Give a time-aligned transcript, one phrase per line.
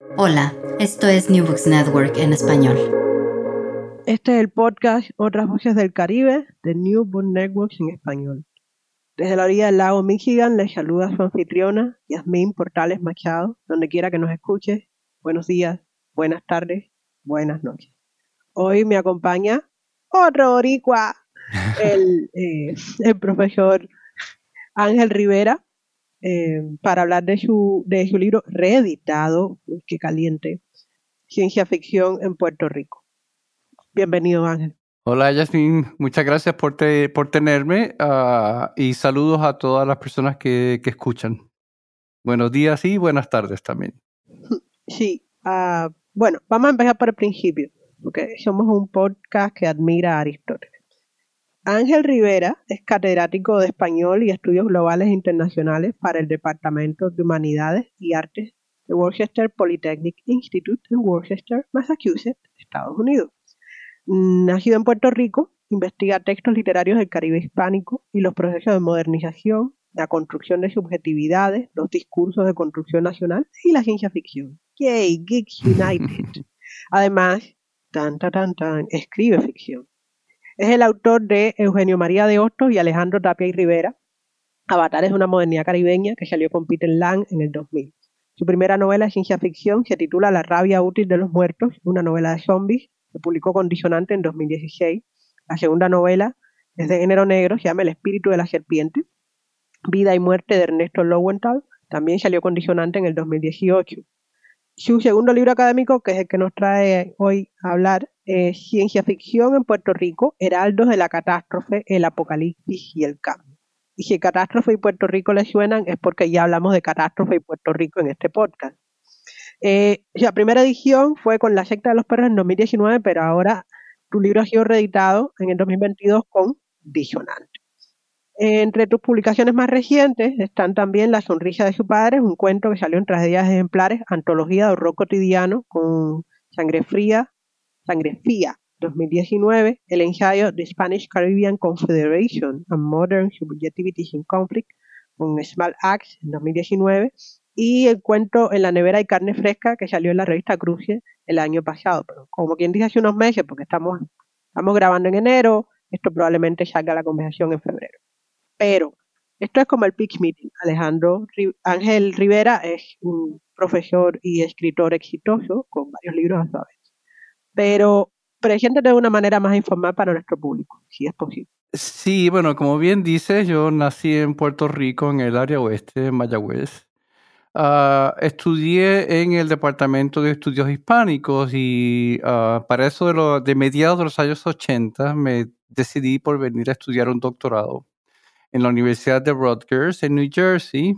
[0.00, 2.76] Hola, esto es New Books Network en español.
[4.06, 8.44] Este es el podcast Otras Voces del Caribe de New Book Network en español.
[9.16, 14.12] Desde la orilla del lago Michigan les saluda su anfitriona, Yasmín Portales Machado, donde quiera
[14.12, 14.88] que nos escuche.
[15.20, 15.80] Buenos días,
[16.14, 16.92] buenas tardes,
[17.24, 17.92] buenas noches.
[18.52, 19.68] Hoy me acompaña
[20.10, 21.16] otro boricua,
[21.82, 23.88] el, eh, el profesor
[24.76, 25.64] Ángel Rivera,
[26.20, 30.60] eh, para hablar de su, de su libro reeditado, qué caliente,
[31.26, 33.04] Ciencia Ficción en Puerto Rico.
[33.92, 34.76] Bienvenido, Ángel.
[35.04, 35.86] Hola, Yasmin.
[35.98, 40.90] Muchas gracias por, te- por tenerme ah, y saludos a todas las personas que, que
[40.90, 41.38] escuchan.
[42.24, 43.94] Buenos días y buenas tardes también.
[44.86, 47.70] Sí, ah, bueno, vamos a empezar por el principio,
[48.02, 50.77] porque somos un podcast que admira a Aristóteles.
[51.70, 57.22] Ángel Rivera es catedrático de español y estudios globales e internacionales para el Departamento de
[57.22, 58.54] Humanidades y Artes
[58.86, 63.28] de Worcester Polytechnic Institute en Worcester, Massachusetts, Estados Unidos.
[64.06, 69.74] Nacido en Puerto Rico, investiga textos literarios del Caribe hispánico y los procesos de modernización,
[69.92, 74.58] la construcción de subjetividades, los discursos de construcción nacional y la ciencia ficción.
[74.78, 76.46] Yay, Geeks United.
[76.90, 77.42] Además,
[77.90, 79.86] tan, tan, tan, tan, escribe ficción.
[80.58, 83.96] Es el autor de Eugenio María de Hostos y Alejandro Tapia y Rivera,
[84.66, 87.94] Avatares de una modernidad caribeña, que salió con Peter Lang en el 2000.
[88.34, 92.02] Su primera novela de ciencia ficción se titula La rabia útil de los muertos, una
[92.02, 95.04] novela de zombies, se publicó con Disonante en 2016.
[95.48, 96.36] La segunda novela
[96.74, 99.04] es de género negro, se llama El espíritu de la serpiente,
[99.88, 104.00] Vida y muerte de Ernesto Lowenthal, también salió con Disonante en el 2018.
[104.74, 109.02] Su segundo libro académico, que es el que nos trae hoy a hablar, es Ciencia
[109.02, 113.56] Ficción en Puerto Rico, Heraldos de la Catástrofe, el Apocalipsis y el Cambio.
[113.96, 117.40] Y si Catástrofe y Puerto Rico les suenan, es porque ya hablamos de Catástrofe y
[117.40, 118.76] Puerto Rico en este podcast.
[119.62, 123.66] Eh, la primera edición fue con La secta de los perros en 2019, pero ahora
[124.10, 127.48] tu libro ha sido reeditado en el 2022 con Disonante.
[128.36, 132.76] Entre tus publicaciones más recientes están también La sonrisa de su padre, un cuento que
[132.76, 137.32] salió en Tragedias Ejemplares, antología de horror cotidiano con Sangre Fría,
[137.88, 144.68] Sangre Fría 2019, el ensayo The Spanish Caribbean Confederation and Modern Subjectivities in Conflict
[145.16, 145.74] con Small
[146.22, 147.12] en 2019
[147.54, 151.02] y el cuento En la nevera y carne fresca que salió en la revista Cruce
[151.24, 154.00] el año pasado, pero como quien dice hace unos meses porque estamos,
[154.48, 157.98] estamos grabando en enero, esto probablemente salga la conversación en febrero.
[158.58, 158.94] Pero
[159.40, 160.50] esto es como el pitch meeting.
[160.62, 161.26] Alejandro
[161.64, 166.77] Ángel Rivera es un profesor y escritor exitoso con varios libros a su vez.
[167.58, 171.48] Pero preséntate de una manera más informal para nuestro público, si es posible.
[171.72, 176.14] Sí, bueno, como bien dices, yo nací en Puerto Rico, en el área oeste, en
[176.14, 176.86] Mayagüez.
[177.54, 183.54] Ah, estudié en el Departamento de Estudios Hispánicos y ah, para eso de, lo- de
[183.56, 187.86] mediados de los años 80 me decidí por venir a estudiar un doctorado
[188.52, 190.94] en la Universidad de Rutgers en New Jersey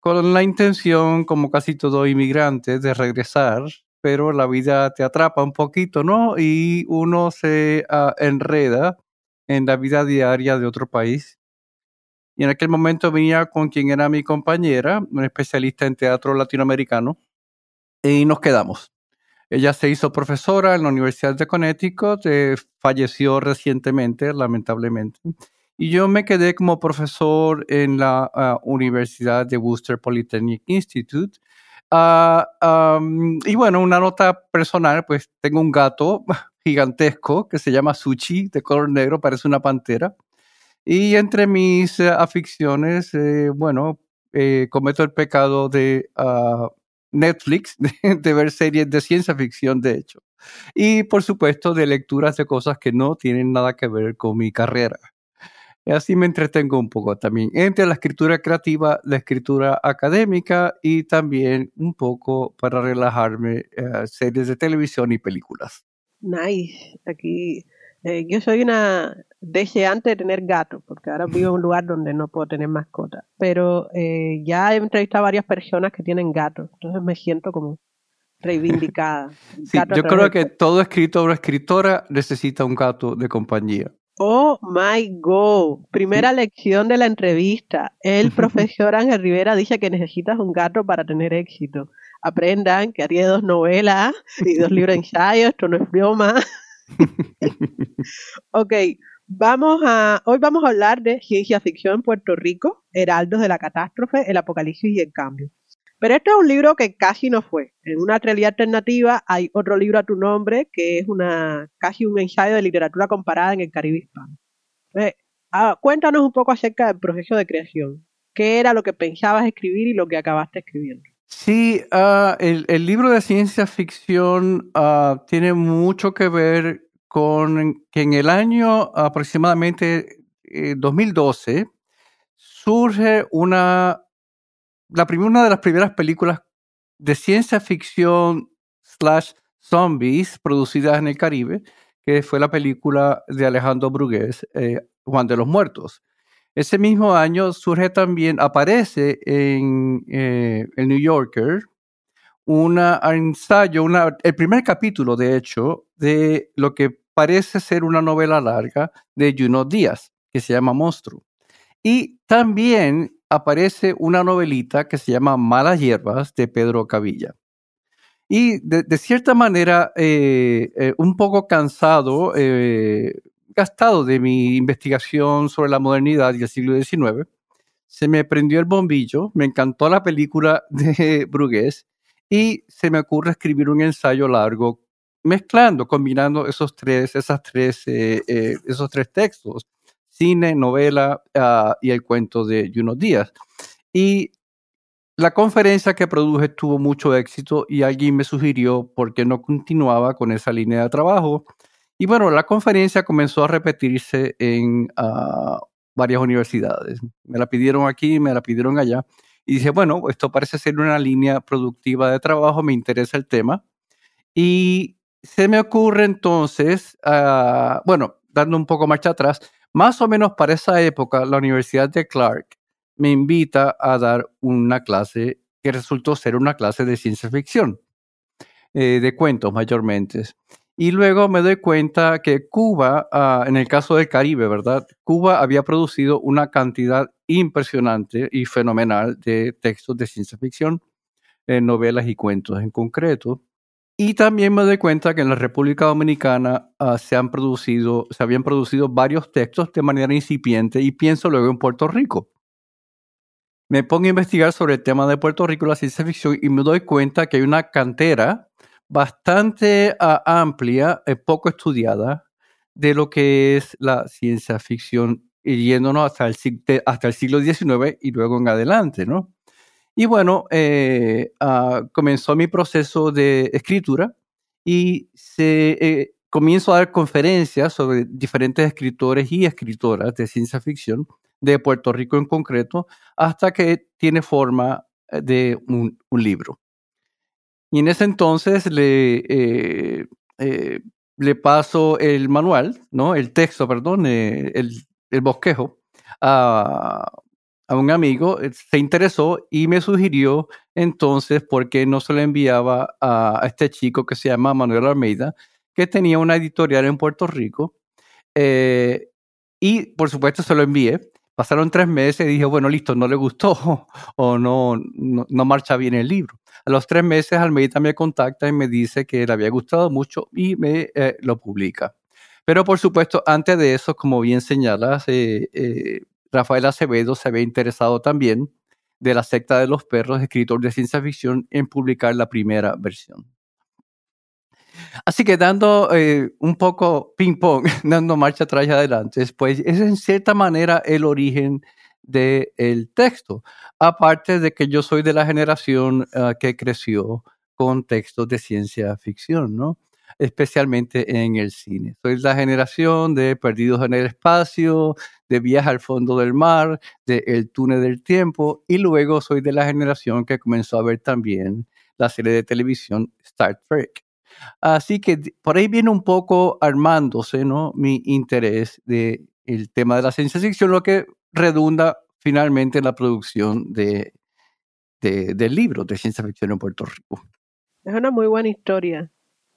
[0.00, 3.62] con la intención, como casi todo inmigrante, de regresar,
[4.04, 6.34] pero la vida te atrapa un poquito, ¿no?
[6.36, 8.98] Y uno se ah, enreda
[9.46, 11.38] en la vida diaria de otro país.
[12.36, 17.18] Y en aquel momento venía con quien era mi compañera, una especialista en teatro latinoamericano,
[18.02, 18.92] y nos quedamos.
[19.48, 25.18] Ella se hizo profesora en la Universidad de Connecticut, eh, falleció recientemente, lamentablemente.
[25.78, 31.38] Y yo me quedé como profesor en la ah, Universidad de Worcester Polytechnic Institute.
[31.96, 32.98] Ah,
[33.44, 36.24] y bueno, una nota personal, pues tengo un gato
[36.64, 40.16] gigantesco que se llama Suchi, de color negro, parece una pantera.
[40.84, 44.00] Y entre mis eh, aficiones, eh, bueno,
[44.32, 46.68] eh, cometo el pecado de ah,
[47.12, 50.20] Netflix, de, ver series de ciencia ficción, de hecho.
[50.74, 54.52] Y por supuesto, de lecturas de cosas que no tienen nada que ver con mi
[54.52, 54.98] carrera.
[55.86, 61.04] Y así me entretengo un poco también entre la escritura creativa, la escritura académica y
[61.04, 63.64] también un poco para relajarme
[64.06, 65.84] series de televisión y películas.
[66.20, 66.98] Nice.
[67.04, 67.66] Aquí
[68.04, 72.12] eh, yo soy una deseante de tener gatos, porque ahora vivo en un lugar donde
[72.12, 73.24] no puedo tener mascotas.
[73.38, 77.78] Pero eh, ya he entrevistado a varias personas que tienen gatos, entonces me siento como
[78.40, 79.30] reivindicada.
[79.96, 83.90] yo creo que todo escritor o escritora necesita un gato de compañía.
[84.18, 85.86] Oh my God.
[85.90, 87.96] Primera lección de la entrevista.
[88.00, 91.90] El profesor Ángel Rivera dice que necesitas un gato para tener éxito.
[92.22, 94.14] Aprendan que haría dos novelas
[94.44, 95.48] y dos libros de ensayo.
[95.48, 96.34] Esto no es broma.
[98.52, 98.72] ok,
[99.26, 103.58] vamos a, hoy vamos a hablar de ciencia ficción en Puerto Rico, Heraldos de la
[103.58, 105.50] Catástrofe, el Apocalipsis y el Cambio.
[106.04, 107.72] Pero este es un libro que casi no fue.
[107.82, 112.20] En una realidad alternativa hay otro libro a tu nombre que es una casi un
[112.20, 114.36] ensayo de literatura comparada en el Caribe hispano.
[115.50, 118.06] Ah, cuéntanos un poco acerca del proceso de creación.
[118.34, 121.02] ¿Qué era lo que pensabas escribir y lo que acabaste escribiendo?
[121.24, 128.12] Sí, ah, el, libro de ciencia ficción ah, tiene mucho que ver con que en
[128.12, 130.18] el año aproximadamente
[130.76, 131.66] 2012 eh,
[132.36, 134.03] surge una,
[134.94, 136.40] la una de las primeras películas
[136.98, 138.48] de ciencia ficción
[138.82, 141.62] slash zombies producidas en el Caribe,
[142.06, 146.02] que fue la película de Alejandro Brugués, eh, Juan de los Muertos.
[146.54, 151.62] Ese mismo año surge también, aparece en eh, el New Yorker,
[152.44, 158.40] un ensayo, una, el primer capítulo, de hecho, de lo que parece ser una novela
[158.40, 161.24] larga de Juno Díaz, que se llama Monstruo.
[161.82, 167.34] Y también aparece una novelita que se llama Malas Hierbas de Pedro Cavilla.
[168.28, 172.32] Y de, cierta manera, eh, eh, un poco cansado,
[173.54, 177.28] gastado de mi investigación sobre la modernidad y el siglo XIX,
[177.86, 181.86] se me prendió el bombillo, me encantó la película de Brugués
[182.28, 184.80] y se me ocurre escribir un ensayo largo
[185.22, 189.66] mezclando, combinando esos tres, esas tres, eh, eh, esos tres textos,
[190.16, 193.32] cine, novela ah, y el cuento de Juno Díaz.
[193.92, 194.32] Y
[195.16, 200.14] la conferencia que produje tuvo mucho éxito y alguien me sugirió por qué no continuaba
[200.14, 201.44] con esa línea de trabajo
[201.98, 205.60] y bueno, la conferencia comenzó a repetirse en ah,
[205.94, 207.00] varias universidades.
[207.24, 209.06] Me la pidieron aquí, me la pidieron allá.
[209.46, 213.64] Y dije, bueno, esto parece ser una línea productiva de trabajo, me interesa el tema.
[214.34, 219.40] Y se me ocurre entonces, ah, bueno, dando un poco marcha atrás,
[219.74, 222.46] más o menos para esa época, la Universidad de Clark
[222.96, 227.80] me invita a dar una clase que resultó ser una clase de ciencia ficción,
[228.74, 230.24] eh, de cuentos mayormente.
[230.76, 234.86] Y luego me doy cuenta que Cuba, ah, en el caso del Caribe, ¿verdad?
[235.04, 240.82] Cuba había producido una cantidad impresionante y fenomenal de textos de ciencia ficción,
[241.46, 243.42] eh, novelas y cuentos en concreto.
[243.96, 248.24] Y también me doy cuenta que en la República Dominicana ah, se, han producido, se
[248.24, 252.28] habían producido varios textos de manera incipiente y pienso luego en Puerto Rico.
[253.68, 256.62] Me pongo a investigar sobre el tema de Puerto Rico, la ciencia ficción, y me
[256.62, 258.48] doy cuenta que hay una cantera
[258.88, 262.24] bastante ah, amplia, eh, poco estudiada,
[262.74, 268.10] de lo que es la ciencia ficción, yéndonos hasta el, hasta el siglo XIX y
[268.10, 269.32] luego en adelante, ¿no?
[269.96, 274.16] Y bueno, eh, ah, comenzó mi proceso de escritura
[274.64, 281.06] y se, eh, comienzo a dar conferencias sobre diferentes escritores y escritoras de ciencia ficción
[281.40, 282.86] de Puerto Rico en concreto,
[283.16, 286.58] hasta que tiene forma de un libro.
[287.74, 290.06] Y en ese entonces le, eh,
[290.38, 290.80] eh,
[291.42, 293.16] paso el manual, ¿no?
[293.16, 294.70] El texto, perdón, eh, el,
[295.10, 295.80] el, bosquejo
[296.20, 297.10] a,
[297.68, 302.94] a, un amigo, se interesó y me sugirió entonces por qué no se lo enviaba
[303.00, 305.34] a, este chico que se llama Manuel Almeida,
[305.74, 307.74] que tenía una editorial en Puerto Rico.
[309.60, 311.00] y por supuesto se lo envié.
[311.36, 315.76] Pasaron tres meses y dije, bueno, listo, no le gustó o no, no, no marcha
[315.76, 316.38] bien el libro.
[316.66, 320.28] A los tres meses, Almeida me contacta y me dice que le había gustado mucho
[320.32, 321.94] y me eh, lo publica.
[322.46, 326.00] Pero por supuesto, antes de eso, como bien señalas, eh, eh,
[326.34, 328.52] Rafael Acevedo se había interesado también
[328.98, 333.26] de la secta de los perros, escritor de ciencia ficción, en publicar la primera versión.
[335.04, 339.96] Así que dando eh, un poco ping-pong, dando marcha atrás y adelante, pues es en
[339.96, 341.62] cierta manera el origen
[342.02, 343.42] del texto.
[343.78, 347.24] Aparte de que yo soy de la generación ah, que creció
[347.54, 349.78] con textos de ciencia ficción, ¿no?
[350.18, 351.96] especialmente en el cine.
[352.02, 354.96] Soy la generación de Perdidos en el Espacio,
[355.34, 359.52] de Viaje al Fondo del Mar, de El Túnel del Tiempo, y luego soy de
[359.52, 361.66] la generación que comenzó a ver también
[361.98, 364.04] la serie de televisión Star Trek.
[364.60, 367.72] Así que por ahí viene un poco armándose ¿no?
[367.74, 372.94] mi interés del el tema de la ciencia ficción, lo que redunda finalmente en la
[372.94, 374.14] producción de,
[375.00, 377.22] de, del libro de ciencia ficción en Puerto Rico.
[377.84, 379.10] Es una muy buena historia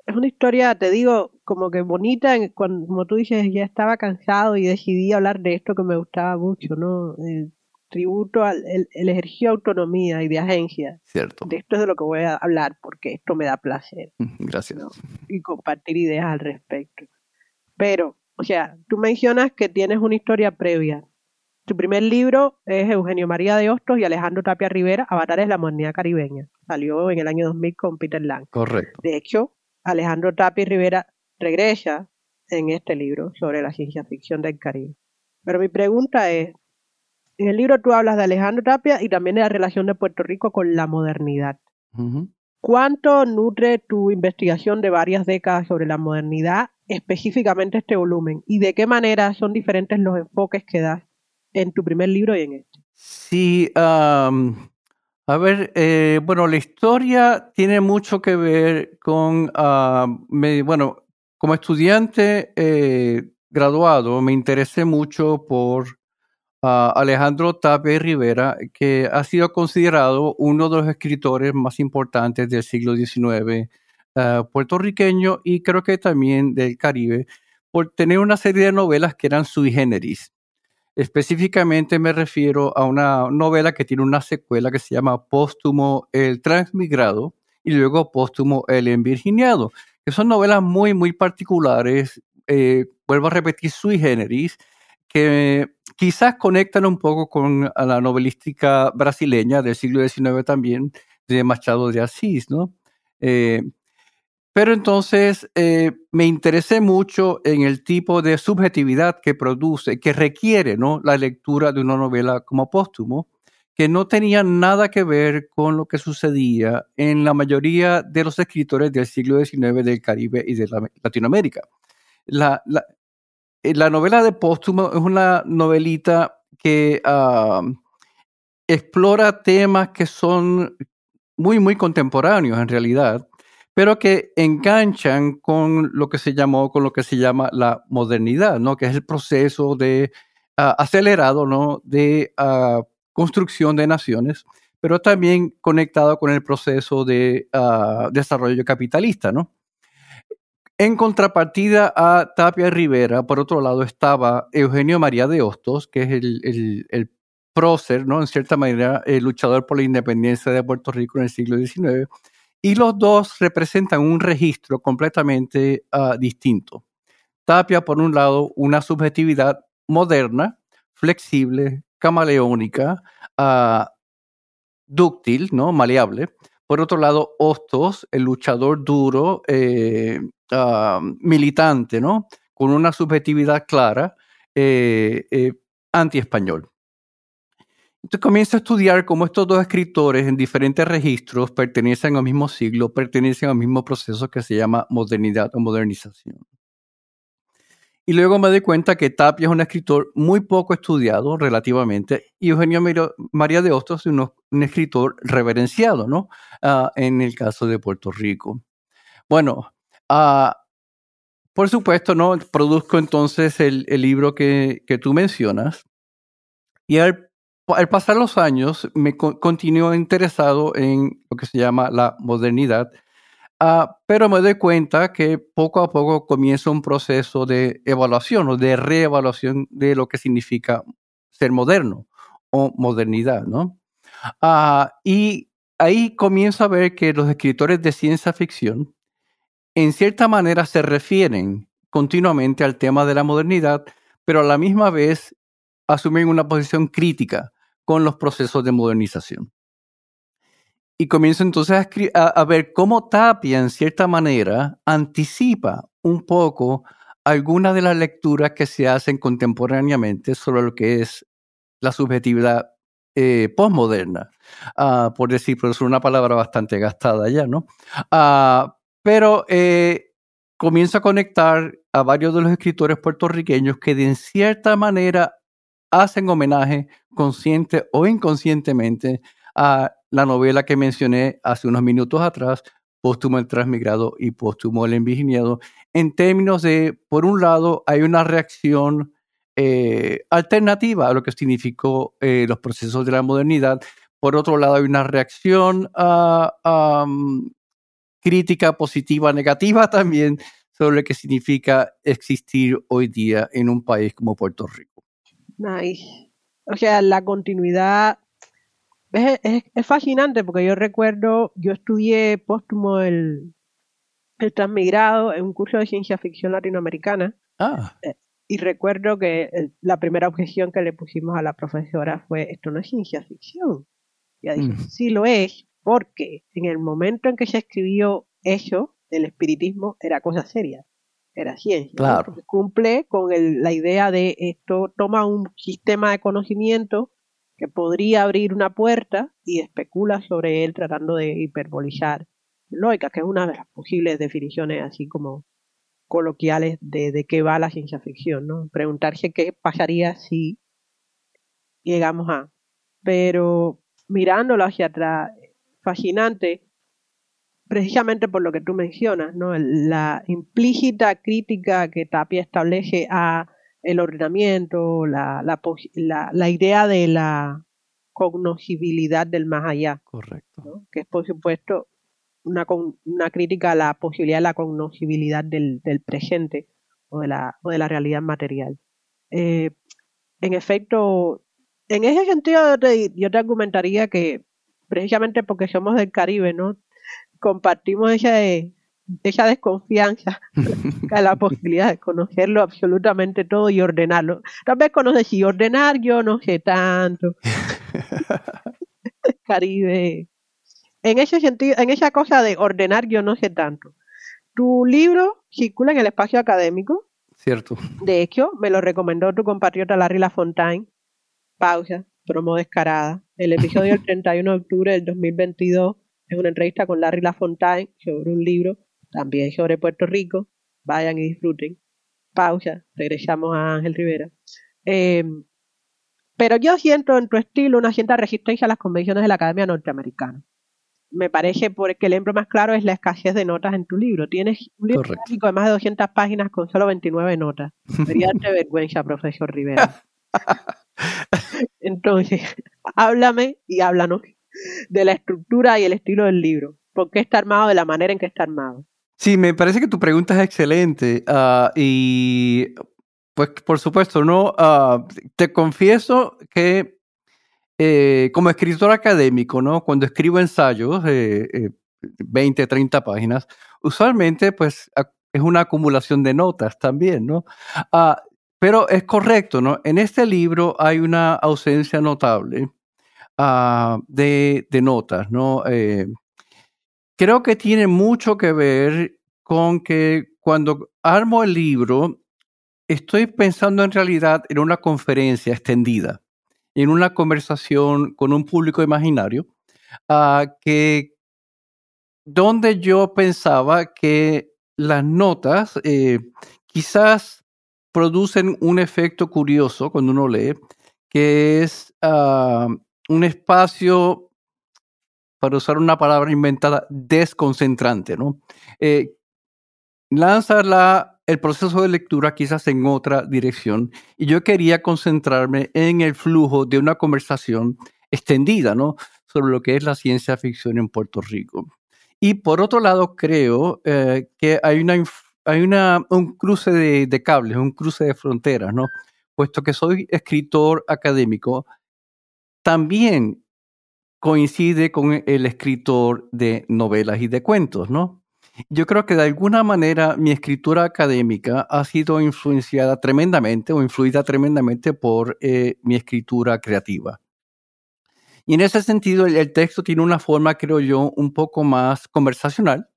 [0.08, 4.56] es una historia, te digo, como que bonita, cuando, como tú dices, ya estaba cansado
[4.56, 7.16] y decidí hablar de esto que me gustaba mucho, ¿no?
[7.18, 7.52] El
[7.90, 11.02] tributo al el, ejercicio de autonomía y de agencia.
[11.04, 11.46] Cierto.
[11.46, 14.14] De esto es de lo que voy a hablar, porque esto me da placer.
[14.40, 14.80] Gracias.
[15.28, 17.06] Y compartir ideas al respecto.
[17.76, 21.04] Pero, o sea, tú mencionas que tienes una historia previa.
[21.66, 25.58] Tu primer libro es Eugenio María de Hostos y Alejandro Tapia Rivera, Avatares de la
[25.58, 26.48] Modernidad Caribeña.
[26.66, 28.46] Salió en el año 2000 con Peter Lang.
[28.50, 29.02] Correcto.
[29.04, 29.57] De hecho,
[29.88, 31.08] Alejandro Tapia Rivera
[31.40, 32.10] regresa
[32.50, 34.96] en este libro sobre la ciencia ficción del Caribe.
[35.46, 36.54] Pero mi pregunta es,
[37.38, 40.24] en el libro tú hablas de Alejandro Tapia y también de la relación de Puerto
[40.24, 41.60] Rico con la modernidad.
[42.60, 48.44] ¿Cuánto nutre tu investigación de varias décadas sobre la modernidad específicamente este volumen?
[48.46, 51.02] ¿Y de qué manera son diferentes los enfoques que das
[51.54, 52.80] en tu primer libro y en este?
[52.94, 53.72] Sí,
[55.28, 61.04] a ver, eh, bueno, la historia tiene mucho que ver con, ah, bueno,
[61.38, 66.00] como estudiante eh, graduado me interesé mucho por
[66.64, 72.64] ah, Alejandro Tapia Rivera, que ha sido considerado uno de los escritores más importantes del
[72.64, 73.70] siglo XIX
[74.16, 77.28] ah, puertorriqueño y creo que también del Caribe,
[77.72, 80.32] por tener una serie de novelas que eran sui generis.
[80.98, 86.42] Específicamente me refiero a una novela que tiene una secuela que se llama Póstumo el
[86.42, 89.72] Transmigrado y luego Póstumo el Envirginiado,
[90.04, 94.58] que son novelas muy, muy particulares, eh, vuelvo a repetir, sui generis,
[95.08, 100.92] que quizás conectan un poco con la novelística brasileña del siglo XIX también,
[101.28, 102.74] de Machado de Asís, ¿no?
[103.20, 103.62] Eh,
[104.58, 110.78] pero entonces eh, me interesé mucho en el tipo de subjetividad que produce, que requiere
[110.78, 111.00] ¿no?
[111.04, 113.28] la lectura de una novela como póstumo,
[113.76, 118.40] que no tenía nada que ver con lo que sucedía en la mayoría de los
[118.40, 120.68] escritores del siglo XIX del Caribe y de
[121.04, 121.62] Latinoamérica.
[122.26, 122.64] La,
[123.62, 127.62] eh, la, novela de póstumo es una novelita que ah,
[128.66, 130.76] explora temas que son
[131.36, 133.28] muy, muy contemporáneos en realidad
[133.78, 138.60] pero que enganchan con lo que se llamó, con lo que se llama la modernidad,
[138.60, 138.76] ¿no?
[138.76, 140.12] Que es el proceso de
[140.58, 141.84] ah, acelerado, ¿no?
[141.84, 142.82] De ah,
[143.14, 144.46] construcción de naciones,
[144.80, 149.54] pero también conectado con el proceso de ah, desarrollo capitalista, ¿no?
[150.80, 156.10] En contrapartida a Tapia Rivera, por otro lado, estaba Eugenio María de Hostos, que es
[156.10, 157.12] el, el, el
[157.54, 158.22] prócer, ¿no?
[158.22, 162.08] En cierta manera, el luchador por la independencia de Puerto Rico en el siglo XIX,
[162.62, 166.86] y los dos representan un registro completamente uh, distinto.
[167.46, 170.60] Tapia, por un lado, una subjetividad moderna,
[170.94, 173.02] flexible, camaleónica,
[173.40, 173.86] uh,
[174.86, 175.72] dúctil, ¿no?
[175.72, 176.30] maleable.
[176.66, 180.20] Por otro lado, Hostos, el luchador duro, eh,
[180.52, 182.28] uh, militante, ¿no?
[182.54, 184.16] con una subjetividad clara,
[184.56, 185.54] eh, eh,
[185.92, 186.70] anti-español.
[188.04, 192.94] Entonces comienza a estudiar cómo estos dos escritores en diferentes registros pertenecen al mismo siglo,
[192.94, 196.38] pertenecen al mismo proceso que se llama modernidad o modernización.
[198.10, 202.52] Y luego me doy cuenta que Tapia es un escritor muy poco estudiado relativamente y
[202.52, 202.82] Eugenio
[203.34, 204.32] María de Hostos es un,
[204.64, 206.30] escritor reverenciado, ¿no?
[206.62, 208.62] Ah, en el caso de Puerto Rico.
[209.28, 209.74] Bueno,
[210.10, 210.52] uh,
[211.54, 212.38] por supuesto, ¿no?
[212.50, 215.86] Produzco entonces el, el libro que, que, tú mencionas
[216.88, 217.27] y al
[217.76, 222.90] al pasar los años, me continuó interesado en lo que se llama la modernidad,
[223.60, 228.58] ah, pero me doy cuenta que poco a poco comienza un proceso de evaluación o
[228.58, 230.84] de reevaluación de lo que significa
[231.30, 232.08] ser moderno
[232.52, 233.78] o modernidad, ¿no?
[234.42, 238.96] Ah, y ahí comienzo a ver que los escritores de ciencia ficción,
[239.76, 243.86] en cierta manera, se refieren continuamente al tema de la modernidad,
[244.26, 245.36] pero a la misma vez
[245.88, 247.54] asumen una posición crítica
[247.88, 249.50] con los procesos de modernización.
[250.98, 256.84] Y comienzo entonces a, ver cómo Tapia, en cierta manera, anticipa un poco
[257.24, 261.26] algunas de las lecturas que se hacen contemporáneamente sobre lo que es
[261.80, 262.72] la subjetividad
[263.16, 264.32] eh, postmoderna,
[264.76, 267.68] ah, por decir, es una palabra bastante gastada ya, ¿no?
[268.12, 270.12] Ah, pero eh,
[270.58, 275.37] comienza a conectar a varios de los escritores puertorriqueños que de cierta manera
[275.92, 279.22] hacen homenaje consciente o inconscientemente
[279.56, 282.64] a la novela que mencioné hace unos minutos atrás,
[283.02, 285.60] Póstumo el Transmigrado y Póstumo el Enviginiado,
[285.94, 289.14] en términos de, por un lado, hay una reacción
[289.56, 293.80] eh, alternativa a lo que significó eh, los procesos de la modernidad,
[294.20, 297.50] por otro lado, hay una reacción uh,
[298.22, 300.38] crítica positiva, negativa también
[300.72, 304.97] sobre lo que significa existir hoy día en un país como Puerto Rico.
[305.58, 306.32] Nice.
[306.66, 308.20] O sea, la continuidad
[309.12, 309.40] es,
[309.74, 313.54] es, fascinante porque yo recuerdo, yo estudié póstumo el,
[314.40, 317.36] el transmigrado en un curso de ciencia ficción latinoamericana.
[317.60, 317.98] Ah.
[318.02, 318.16] Eh,
[318.48, 322.80] y recuerdo que la primera objeción que le pusimos a la profesora fue, esto no
[322.80, 323.86] es ciencia ficción.
[324.42, 324.88] Y ella dijo, mm.
[324.88, 330.22] sí lo es, porque en el momento en que se escribió eso, el espiritismo era
[330.22, 330.86] cosa seria,
[331.38, 331.94] era ciencia.
[331.96, 332.36] Claro.
[332.48, 333.30] Cumple con
[333.62, 337.12] la idea de esto toma un sistema de conocimiento
[337.58, 342.26] que podría abrir una puerta y especula sobre él tratando de hiperbolizar
[342.70, 345.46] lógica, que es una de las posibles definiciones así como
[346.08, 348.68] coloquiales de, de qué va la ciencia ficción, ¿no?
[348.72, 350.58] Preguntarse qué pasaría si
[351.84, 352.50] llegamos a.
[353.04, 355.32] Pero mirándolo hacia atrás,
[355.82, 356.67] fascinante,
[357.68, 359.58] precisamente por lo que tú mencionas, ¿no?
[359.58, 363.48] La implícita crítica que Tapia establece a
[363.84, 367.66] el ordenamiento, la, la, la, idea de la
[368.12, 370.02] cognoscibilidad del más allá.
[370.04, 370.86] Correcto.
[370.92, 371.88] Que es, por supuesto,
[372.44, 372.66] una,
[373.06, 376.68] una crítica a la posibilidad de la cognoscibilidad del, del presente
[377.10, 378.78] o de, la, o de la realidad material.
[379.32, 379.72] Eh,
[380.42, 381.44] en efecto,
[381.88, 382.78] en ese sentido
[383.16, 384.44] yo te, argumentaría que
[384.88, 386.78] precisamente porque somos del Caribe, ¿no?
[387.40, 388.40] Compartimos esa,
[389.24, 390.42] esa desconfianza
[391.12, 394.42] a la posibilidad de conocerlo absolutamente todo y ordenarlo.
[394.66, 397.36] Tal vez conoces si ordenar yo no sé tanto.
[399.46, 400.28] Caribe.
[401.04, 403.94] En ese sentido, en esa cosa de ordenar yo no sé tanto.
[404.54, 407.06] Tu libro circula en el espacio académico.
[407.36, 407.78] Cierto.
[408.02, 410.88] De hecho, me lo recomendó tu compatriota Larry Lafontaine.
[411.58, 413.24] Pausa, promo descarada.
[413.38, 415.96] El episodio del 31 de octubre del 2022
[416.28, 418.78] es una entrevista con Larry Lafontaine sobre un libro
[419.12, 420.48] también sobre Puerto Rico.
[420.84, 421.78] Vayan y disfruten.
[422.34, 424.30] Pausa, regresamos a Ángel Rivera.
[424.86, 425.44] Em,
[426.36, 429.66] pero yo siento en tu estilo una cierta resistencia a las convenciones de la Academia
[429.66, 430.44] Norteamericana.
[431.10, 434.28] Me parece porque el ejemplo más claro es la escasez de notas en tu libro.
[434.28, 437.72] Tienes un libro de más de 200 páginas con solo 29 notas.
[437.86, 440.04] Debería darte vergüenza, profesor Rivera.
[441.80, 442.42] Entonces,
[442.96, 444.22] háblame y háblanos
[444.90, 446.78] de la estructura y el estilo del libro.
[446.94, 448.86] ¿Por qué está armado de la manera en que está armado?
[449.18, 451.24] Sí, me parece que tu pregunta es excelente.
[451.28, 452.76] Ah, y
[453.34, 454.54] pues por supuesto, ¿no?
[454.58, 456.98] Ah, te confieso que
[457.80, 459.84] eh, como escritor académico, ¿no?
[459.84, 463.48] Cuando escribo ensayos, eh, 20, eh, 30 páginas,
[463.82, 464.92] usualmente pues
[465.34, 467.46] es una acumulación de notas también, ¿no?
[467.92, 468.24] Ah,
[468.60, 469.82] pero es correcto, ¿no?
[469.84, 472.70] En este libro hay una ausencia notable
[473.38, 475.64] de, de, notas, ¿no?
[475.68, 476.08] Eh,
[477.16, 482.20] creo que tiene mucho que ver con que cuando armo el libro,
[482.88, 486.22] estoy pensando en realidad en una conferencia extendida,
[486.74, 489.46] en una conversación con un público imaginario,
[490.10, 491.14] uh, que
[492.26, 496.20] donde yo pensaba que las notas eh,
[496.66, 497.46] quizás
[497.92, 500.54] producen un efecto curioso cuando uno lee,
[501.10, 504.32] que es uh, un espacio
[505.40, 508.40] para usar una palabra inventada, desconcentrante, ¿no?
[508.80, 509.16] Eh,
[510.10, 516.02] lanza la, el proceso de lectura quizás en otra dirección y yo quería concentrarme en
[516.02, 517.78] el flujo de una conversación
[518.12, 518.96] extendida, ¿no?
[519.26, 521.68] Sobre lo que es la ciencia ficción en Puerto Rico.
[522.20, 525.04] Y por otro lado, creo eh, que hay, una,
[525.46, 528.88] hay una, un cruce de, de cables, un cruce de fronteras, ¿no?
[529.36, 531.68] Puesto que soy escritor académico,
[532.68, 533.46] también
[534.20, 538.26] coincide con el escritor de novelas y de cuentos, ¿no?
[538.70, 544.22] Yo creo que de alguna manera mi escritura académica ha sido influenciada tremendamente o influida
[544.22, 547.22] tremendamente por eh, mi escritura creativa.
[548.46, 552.90] Y en ese sentido, el, texto tiene una forma, creo yo, un poco más conversacional,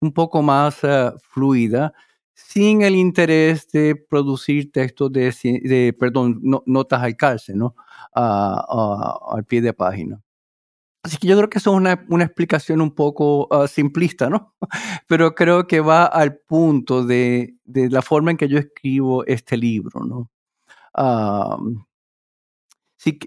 [0.00, 1.92] un poco más eh, fluida,
[2.46, 7.74] sin el interés de producir textos de, perdón, notas al calce, ¿no?
[8.14, 10.22] al pie de página.
[11.02, 14.54] Así que yo creo que eso es una, una explicación un poco ah, simplista, ¿no?
[15.08, 19.56] Pero creo que va al punto de, de, la forma en que yo escribo este
[19.56, 20.30] libro, ¿no?
[22.96, 23.18] sí,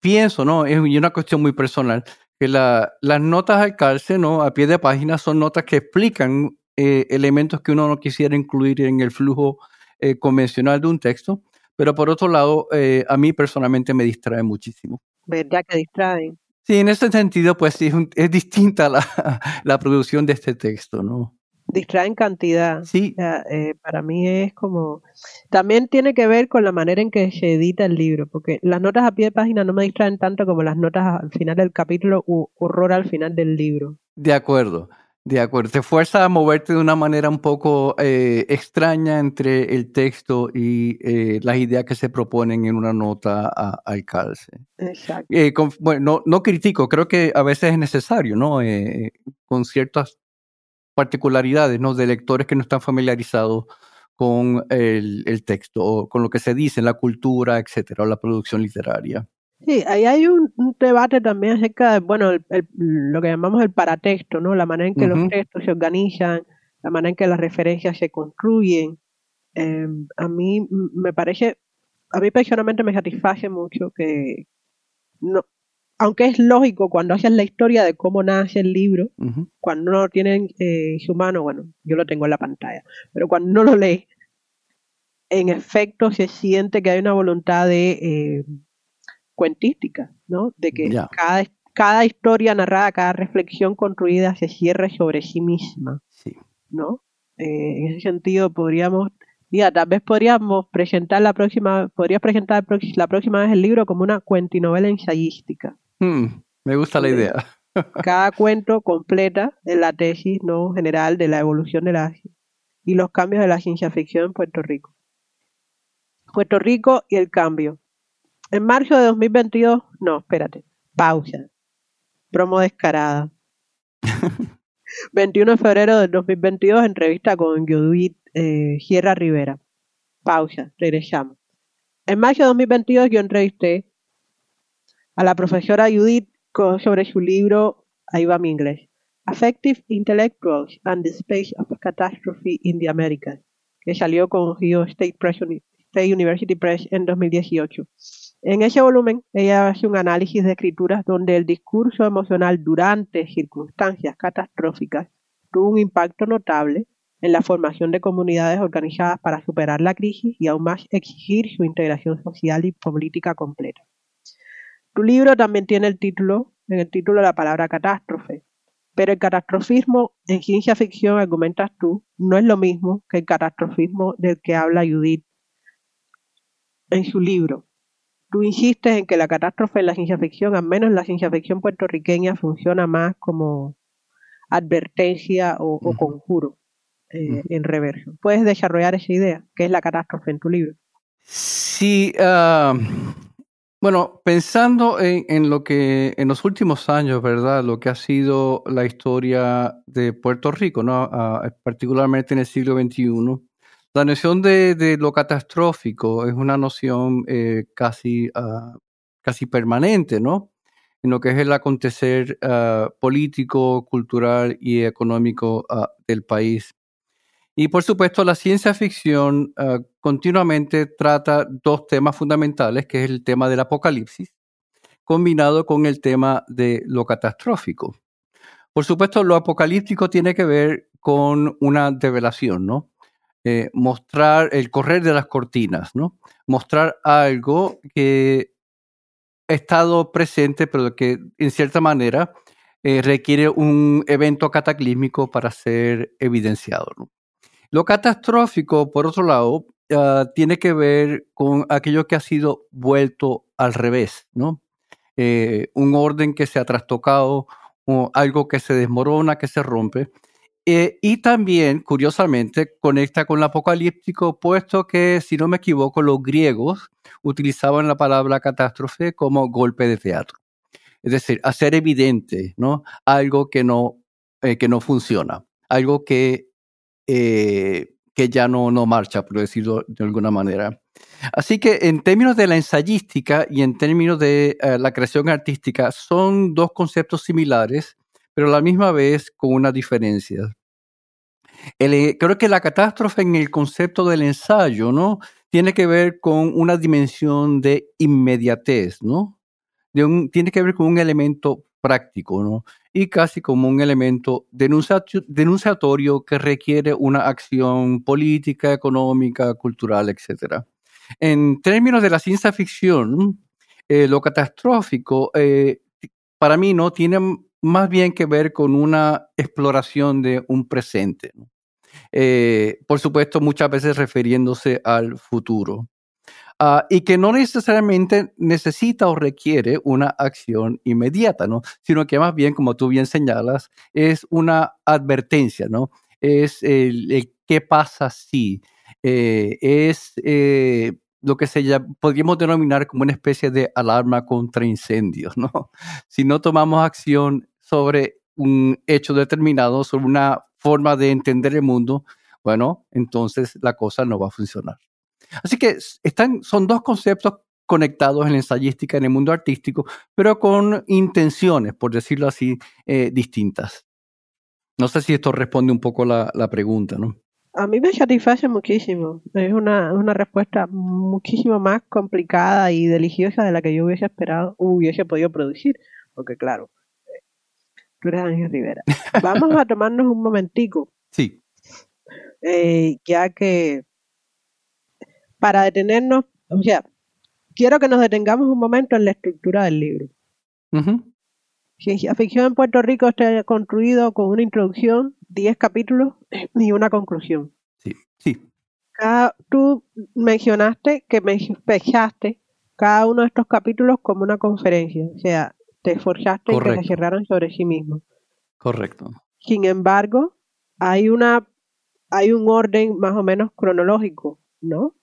[0.00, 0.66] pienso, ¿no?
[0.66, 2.04] Es una cuestión muy personal,
[2.38, 4.42] que la, las notas al calce, ¿no?
[4.42, 8.80] A pie de página son notas que explican eh, elementos que uno no quisiera incluir
[8.80, 9.58] en el flujo
[10.00, 11.40] eh, convencional de un texto,
[11.76, 15.00] pero por otro lado, eh, a mí personalmente me distrae muchísimo.
[15.26, 16.36] ¿Verdad que distraen?
[16.64, 19.06] Sí, en ese sentido, pues sí, es, distinta la,
[19.64, 21.36] la, producción de este texto, ¿no?
[21.68, 22.82] Distraen cantidad.
[22.84, 23.14] Sí.
[23.82, 25.02] para mí es como...
[25.50, 28.80] También tiene que ver con la manera en que se edita el libro, porque las
[28.80, 31.72] notas a pie de página no me distraen tanto como las notas al final del
[31.72, 33.96] capítulo u horror al final del libro.
[34.16, 34.88] De acuerdo.
[35.26, 39.90] De acuerdo, te fuerza a moverte de una manera un poco eh, extraña entre el
[39.90, 44.52] texto y eh, las ideas que se proponen en una nota al calce.
[44.76, 45.26] Exacto.
[45.30, 48.58] Eh, bueno, no, critico, creo que a veces es necesario, ¿no?
[49.46, 50.18] con ciertas
[50.94, 51.94] particularidades, ¿no?
[51.94, 53.64] De lectores que no están familiarizados
[54.16, 58.06] con el, el texto, o con lo que se dice en la cultura, etcétera, o
[58.06, 59.26] la producción literaria.
[59.66, 62.32] Sí, ahí hay un, debate también acerca de, bueno,
[62.76, 64.54] lo que llamamos el paratexto, ¿no?
[64.54, 66.42] La manera en que los textos se organizan,
[66.82, 68.98] la manera en que las referencias se construyen.
[69.54, 71.58] Em, a mí me parece,
[72.10, 74.46] a mí personalmente me satisface mucho que,
[75.20, 75.44] no,
[75.98, 79.10] aunque es lógico cuando haces la historia de cómo nace el libro,
[79.60, 83.28] cuando no lo tienen eh, su mano, bueno, yo lo tengo en la pantalla, pero
[83.28, 84.08] cuando no lo lee,
[85.30, 87.90] en efecto se siente que hay una voluntad de...
[87.92, 88.44] Eh,
[89.34, 90.52] cuentística, ¿no?
[90.56, 96.36] De que cada, cada historia narrada, cada reflexión construida se cierre sobre sí misma, sí.
[96.70, 97.02] ¿no?
[97.36, 99.10] Eh, en ese sentido podríamos,
[99.50, 102.64] ya, tal vez podríamos presentar la próxima, podrías presentar
[102.96, 105.76] la próxima vez el libro como una cuentinovela ensayística.
[105.98, 106.26] Hmm,
[106.64, 107.34] me gusta la idea.
[108.04, 112.14] Cada cuento completa la tesis no general de la evolución de la
[112.84, 114.94] y los cambios de la ciencia ficción en Puerto Rico.
[116.32, 117.78] Puerto Rico y el cambio.
[118.50, 121.48] En marzo de 2022, no, espérate, pausa.
[122.30, 123.30] Promo descarada.
[125.12, 129.58] 21 de febrero del 2022, entrevista con Judith eh, Sierra Rivera.
[130.22, 131.38] Pausa, regresamos.
[132.06, 133.86] En marzo de 2022 yo entrevisté
[135.16, 136.28] a la profesora Judith
[136.82, 138.88] sobre su libro, ahí va mi inglés,
[139.26, 143.40] Affective Intellectuals and the Space of Catastrophe in the Americas,
[143.80, 147.86] que salió con Ohio State, State University Press en 2018.
[148.46, 154.16] En ese volumen, ella hace un análisis de escrituras donde el discurso emocional durante circunstancias
[154.18, 155.08] catastróficas
[155.50, 156.86] tuvo un impacto notable
[157.22, 161.64] en la formación de comunidades organizadas para superar la crisis y aún más exigir su
[161.64, 163.80] integración social y política completa.
[164.92, 168.44] Tu libro también tiene el título, en el título la palabra catástrofe,
[168.94, 174.14] pero el catastrofismo en ciencia ficción, argumentas tú, no es lo mismo que el catastrofismo
[174.18, 175.24] del que habla Judith
[176.90, 177.66] en su libro.
[178.34, 181.60] Tú insistes en que la catástrofe en la ciencia ficción, al menos la ciencia ficción
[181.60, 183.76] puertorriqueña, funciona más como
[184.50, 186.58] advertencia o, conjuro
[187.10, 188.16] eh, en reverso.
[188.20, 189.44] ¿Puedes desarrollar esa idea?
[189.54, 190.74] ¿Qué es la catástrofe en tu libro?
[191.22, 192.12] Sí,
[193.80, 197.62] bueno, pensando en, lo que en los últimos años, ¿verdad?
[197.62, 201.08] Lo que ha sido la historia de Puerto Rico, ¿no?
[201.12, 203.12] Ah, particularmente en el siglo XXI
[203.94, 208.74] la noción de, lo catastrófico es una noción eh, casi, ah,
[209.22, 210.50] casi permanente, ¿no?
[211.02, 216.74] En lo que es el acontecer ah, político, cultural y económico ah, del país.
[217.54, 219.54] Y por supuesto, la ciencia ficción
[220.00, 224.32] continuamente trata dos temas fundamentales, que es el tema del apocalipsis,
[225.04, 227.94] combinado con el tema de lo catastrófico.
[228.72, 232.90] Por supuesto, lo apocalíptico tiene que ver con una develación, ¿no?
[233.44, 236.18] Eh, mostrar el correr de las cortinas, ¿no?
[236.46, 238.52] Mostrar algo que
[239.48, 242.32] ha estado presente, pero que en cierta manera
[242.82, 246.86] eh, requiere un evento cataclísmico para ser evidenciado.
[247.70, 253.44] Lo catastrófico, por otro lado, ah, tiene que ver con aquello que ha sido vuelto
[253.56, 254.62] al revés, ¿no?
[255.16, 257.46] eh, un orden que se ha trastocado,
[257.86, 260.10] o algo que se desmorona, que se rompe.
[260.66, 266.22] Eh, y también, curiosamente, conecta con el apocalíptico, puesto que, si no me equivoco, los
[266.22, 266.90] griegos
[267.22, 270.38] utilizaban la palabra catástrofe como golpe de teatro.
[271.02, 272.82] Es decir, hacer evidente ¿no?
[273.04, 273.98] algo que no,
[274.40, 276.48] eh, que no funciona, algo que,
[277.06, 280.80] eh, que ya no, no marcha, por decirlo de alguna manera.
[281.34, 286.54] Así que en términos de la ensayística y en términos de la creación artística, son
[286.54, 287.98] dos conceptos similares
[288.34, 290.54] pero a la misma vez con una diferencia.
[291.78, 295.18] Eh, creo que la catástrofe en el concepto del ensayo, ¿no?
[295.50, 299.38] Tiene que ver con una dimensión de inmediatez, ¿no?
[300.32, 302.64] tiene que ver con un elemento práctico, ¿no?
[302.92, 310.64] Y casi como un elemento denunciatorio que requiere una acción política, económica, cultural, etc.
[311.20, 313.44] En términos de la ciencia ficción,
[313.88, 315.80] eh, lo catastrófico, eh,
[316.38, 317.18] para mí, no tiene
[317.64, 321.32] más bien que ver con una exploración de un presente.
[322.12, 325.88] Eh, por supuesto, muchas veces refiriéndose al futuro.
[326.58, 331.62] Ah, y que no necesariamente necesita o requiere una acción inmediata, ¿no?
[331.82, 335.90] sino que más bien, como tú bien señalas, es una advertencia, ¿no?
[336.20, 338.60] es el, qué pasa si,
[339.02, 341.64] eh, es eh, lo que se
[341.98, 345.50] podríamos denominar como una especie de alarma contra incendios, ¿no?
[346.08, 352.04] Si no tomamos acción sobre un hecho determinado, sobre una forma de entender el mundo,
[352.42, 354.76] bueno, entonces la cosa no va a funcionar.
[355.42, 357.34] Así que están, son dos conceptos
[357.66, 363.10] conectados en la ensayística, en el mundo artístico, pero con intenciones, por decirlo así, eh,
[363.12, 363.86] distintas.
[364.78, 367.16] No sé si esto responde un poco la, la pregunta, ¿no?
[367.54, 369.22] A mí me satisface muchísimo.
[369.32, 374.56] Es una, una respuesta muchísimo más complicada y deliciosa de la que yo hubiese esperado,
[374.58, 375.78] hubiese podido producir.
[376.14, 376.70] Porque claro,
[378.28, 378.82] Ángel Rivera.
[379.22, 380.90] Vamos a tomarnos un momentico.
[381.10, 381.42] Sí.
[382.42, 383.84] Eh, ya que
[385.38, 386.84] para detenernos, o sea,
[387.54, 390.08] quiero que nos detengamos un momento en la estructura del libro.
[391.78, 396.14] Ciencia ficción en Puerto Rico está construido con una introducción, 10 capítulos
[396.54, 397.52] y una conclusión.
[397.78, 398.50] Sí, sí.
[399.50, 401.38] tú mencionaste que me
[402.76, 405.06] cada uno de estos capítulos como una conferencia.
[405.14, 408.00] O sea, te esforzaste en que se cerraran sobre sí mismo.
[408.58, 409.10] Correcto.
[409.38, 410.34] Sin embargo,
[410.78, 411.46] hay una
[412.10, 414.94] hay un orden más o menos cronológico, ¿no?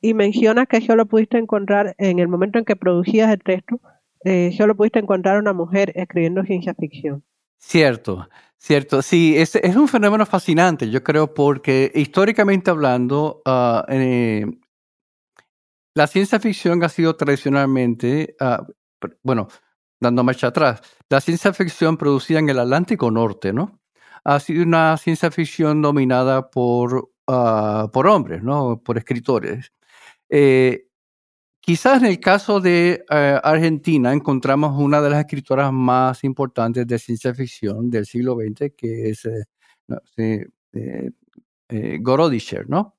[0.00, 3.80] Y mencionas que solo pudiste encontrar en el momento en que producías el texto,
[4.24, 7.24] eh, solo pudiste encontrar una mujer escribiendo ciencia ficción.
[7.58, 9.00] Cierto, cierto.
[9.00, 14.44] Sí, es, es un fenómeno fascinante, yo creo, porque históricamente hablando, ah, eh,
[15.94, 18.64] la ciencia ficción ha sido tradicionalmente, uh,
[19.22, 19.48] bueno,
[20.00, 23.80] dando marcha atrás, la ciencia ficción producida en el Atlántico Norte, ¿no?
[24.24, 28.82] Ha sido una ciencia ficción dominada por, ah, por hombres, ¿no?
[28.84, 29.72] Por escritores.
[30.30, 30.86] Eh,
[31.60, 36.98] quizás en el caso de eh, Argentina encontramos una de las escritoras más importantes de
[36.98, 39.26] ciencia ficción del siglo XX, que es
[41.68, 42.96] eh, Gorodischer, ¿no?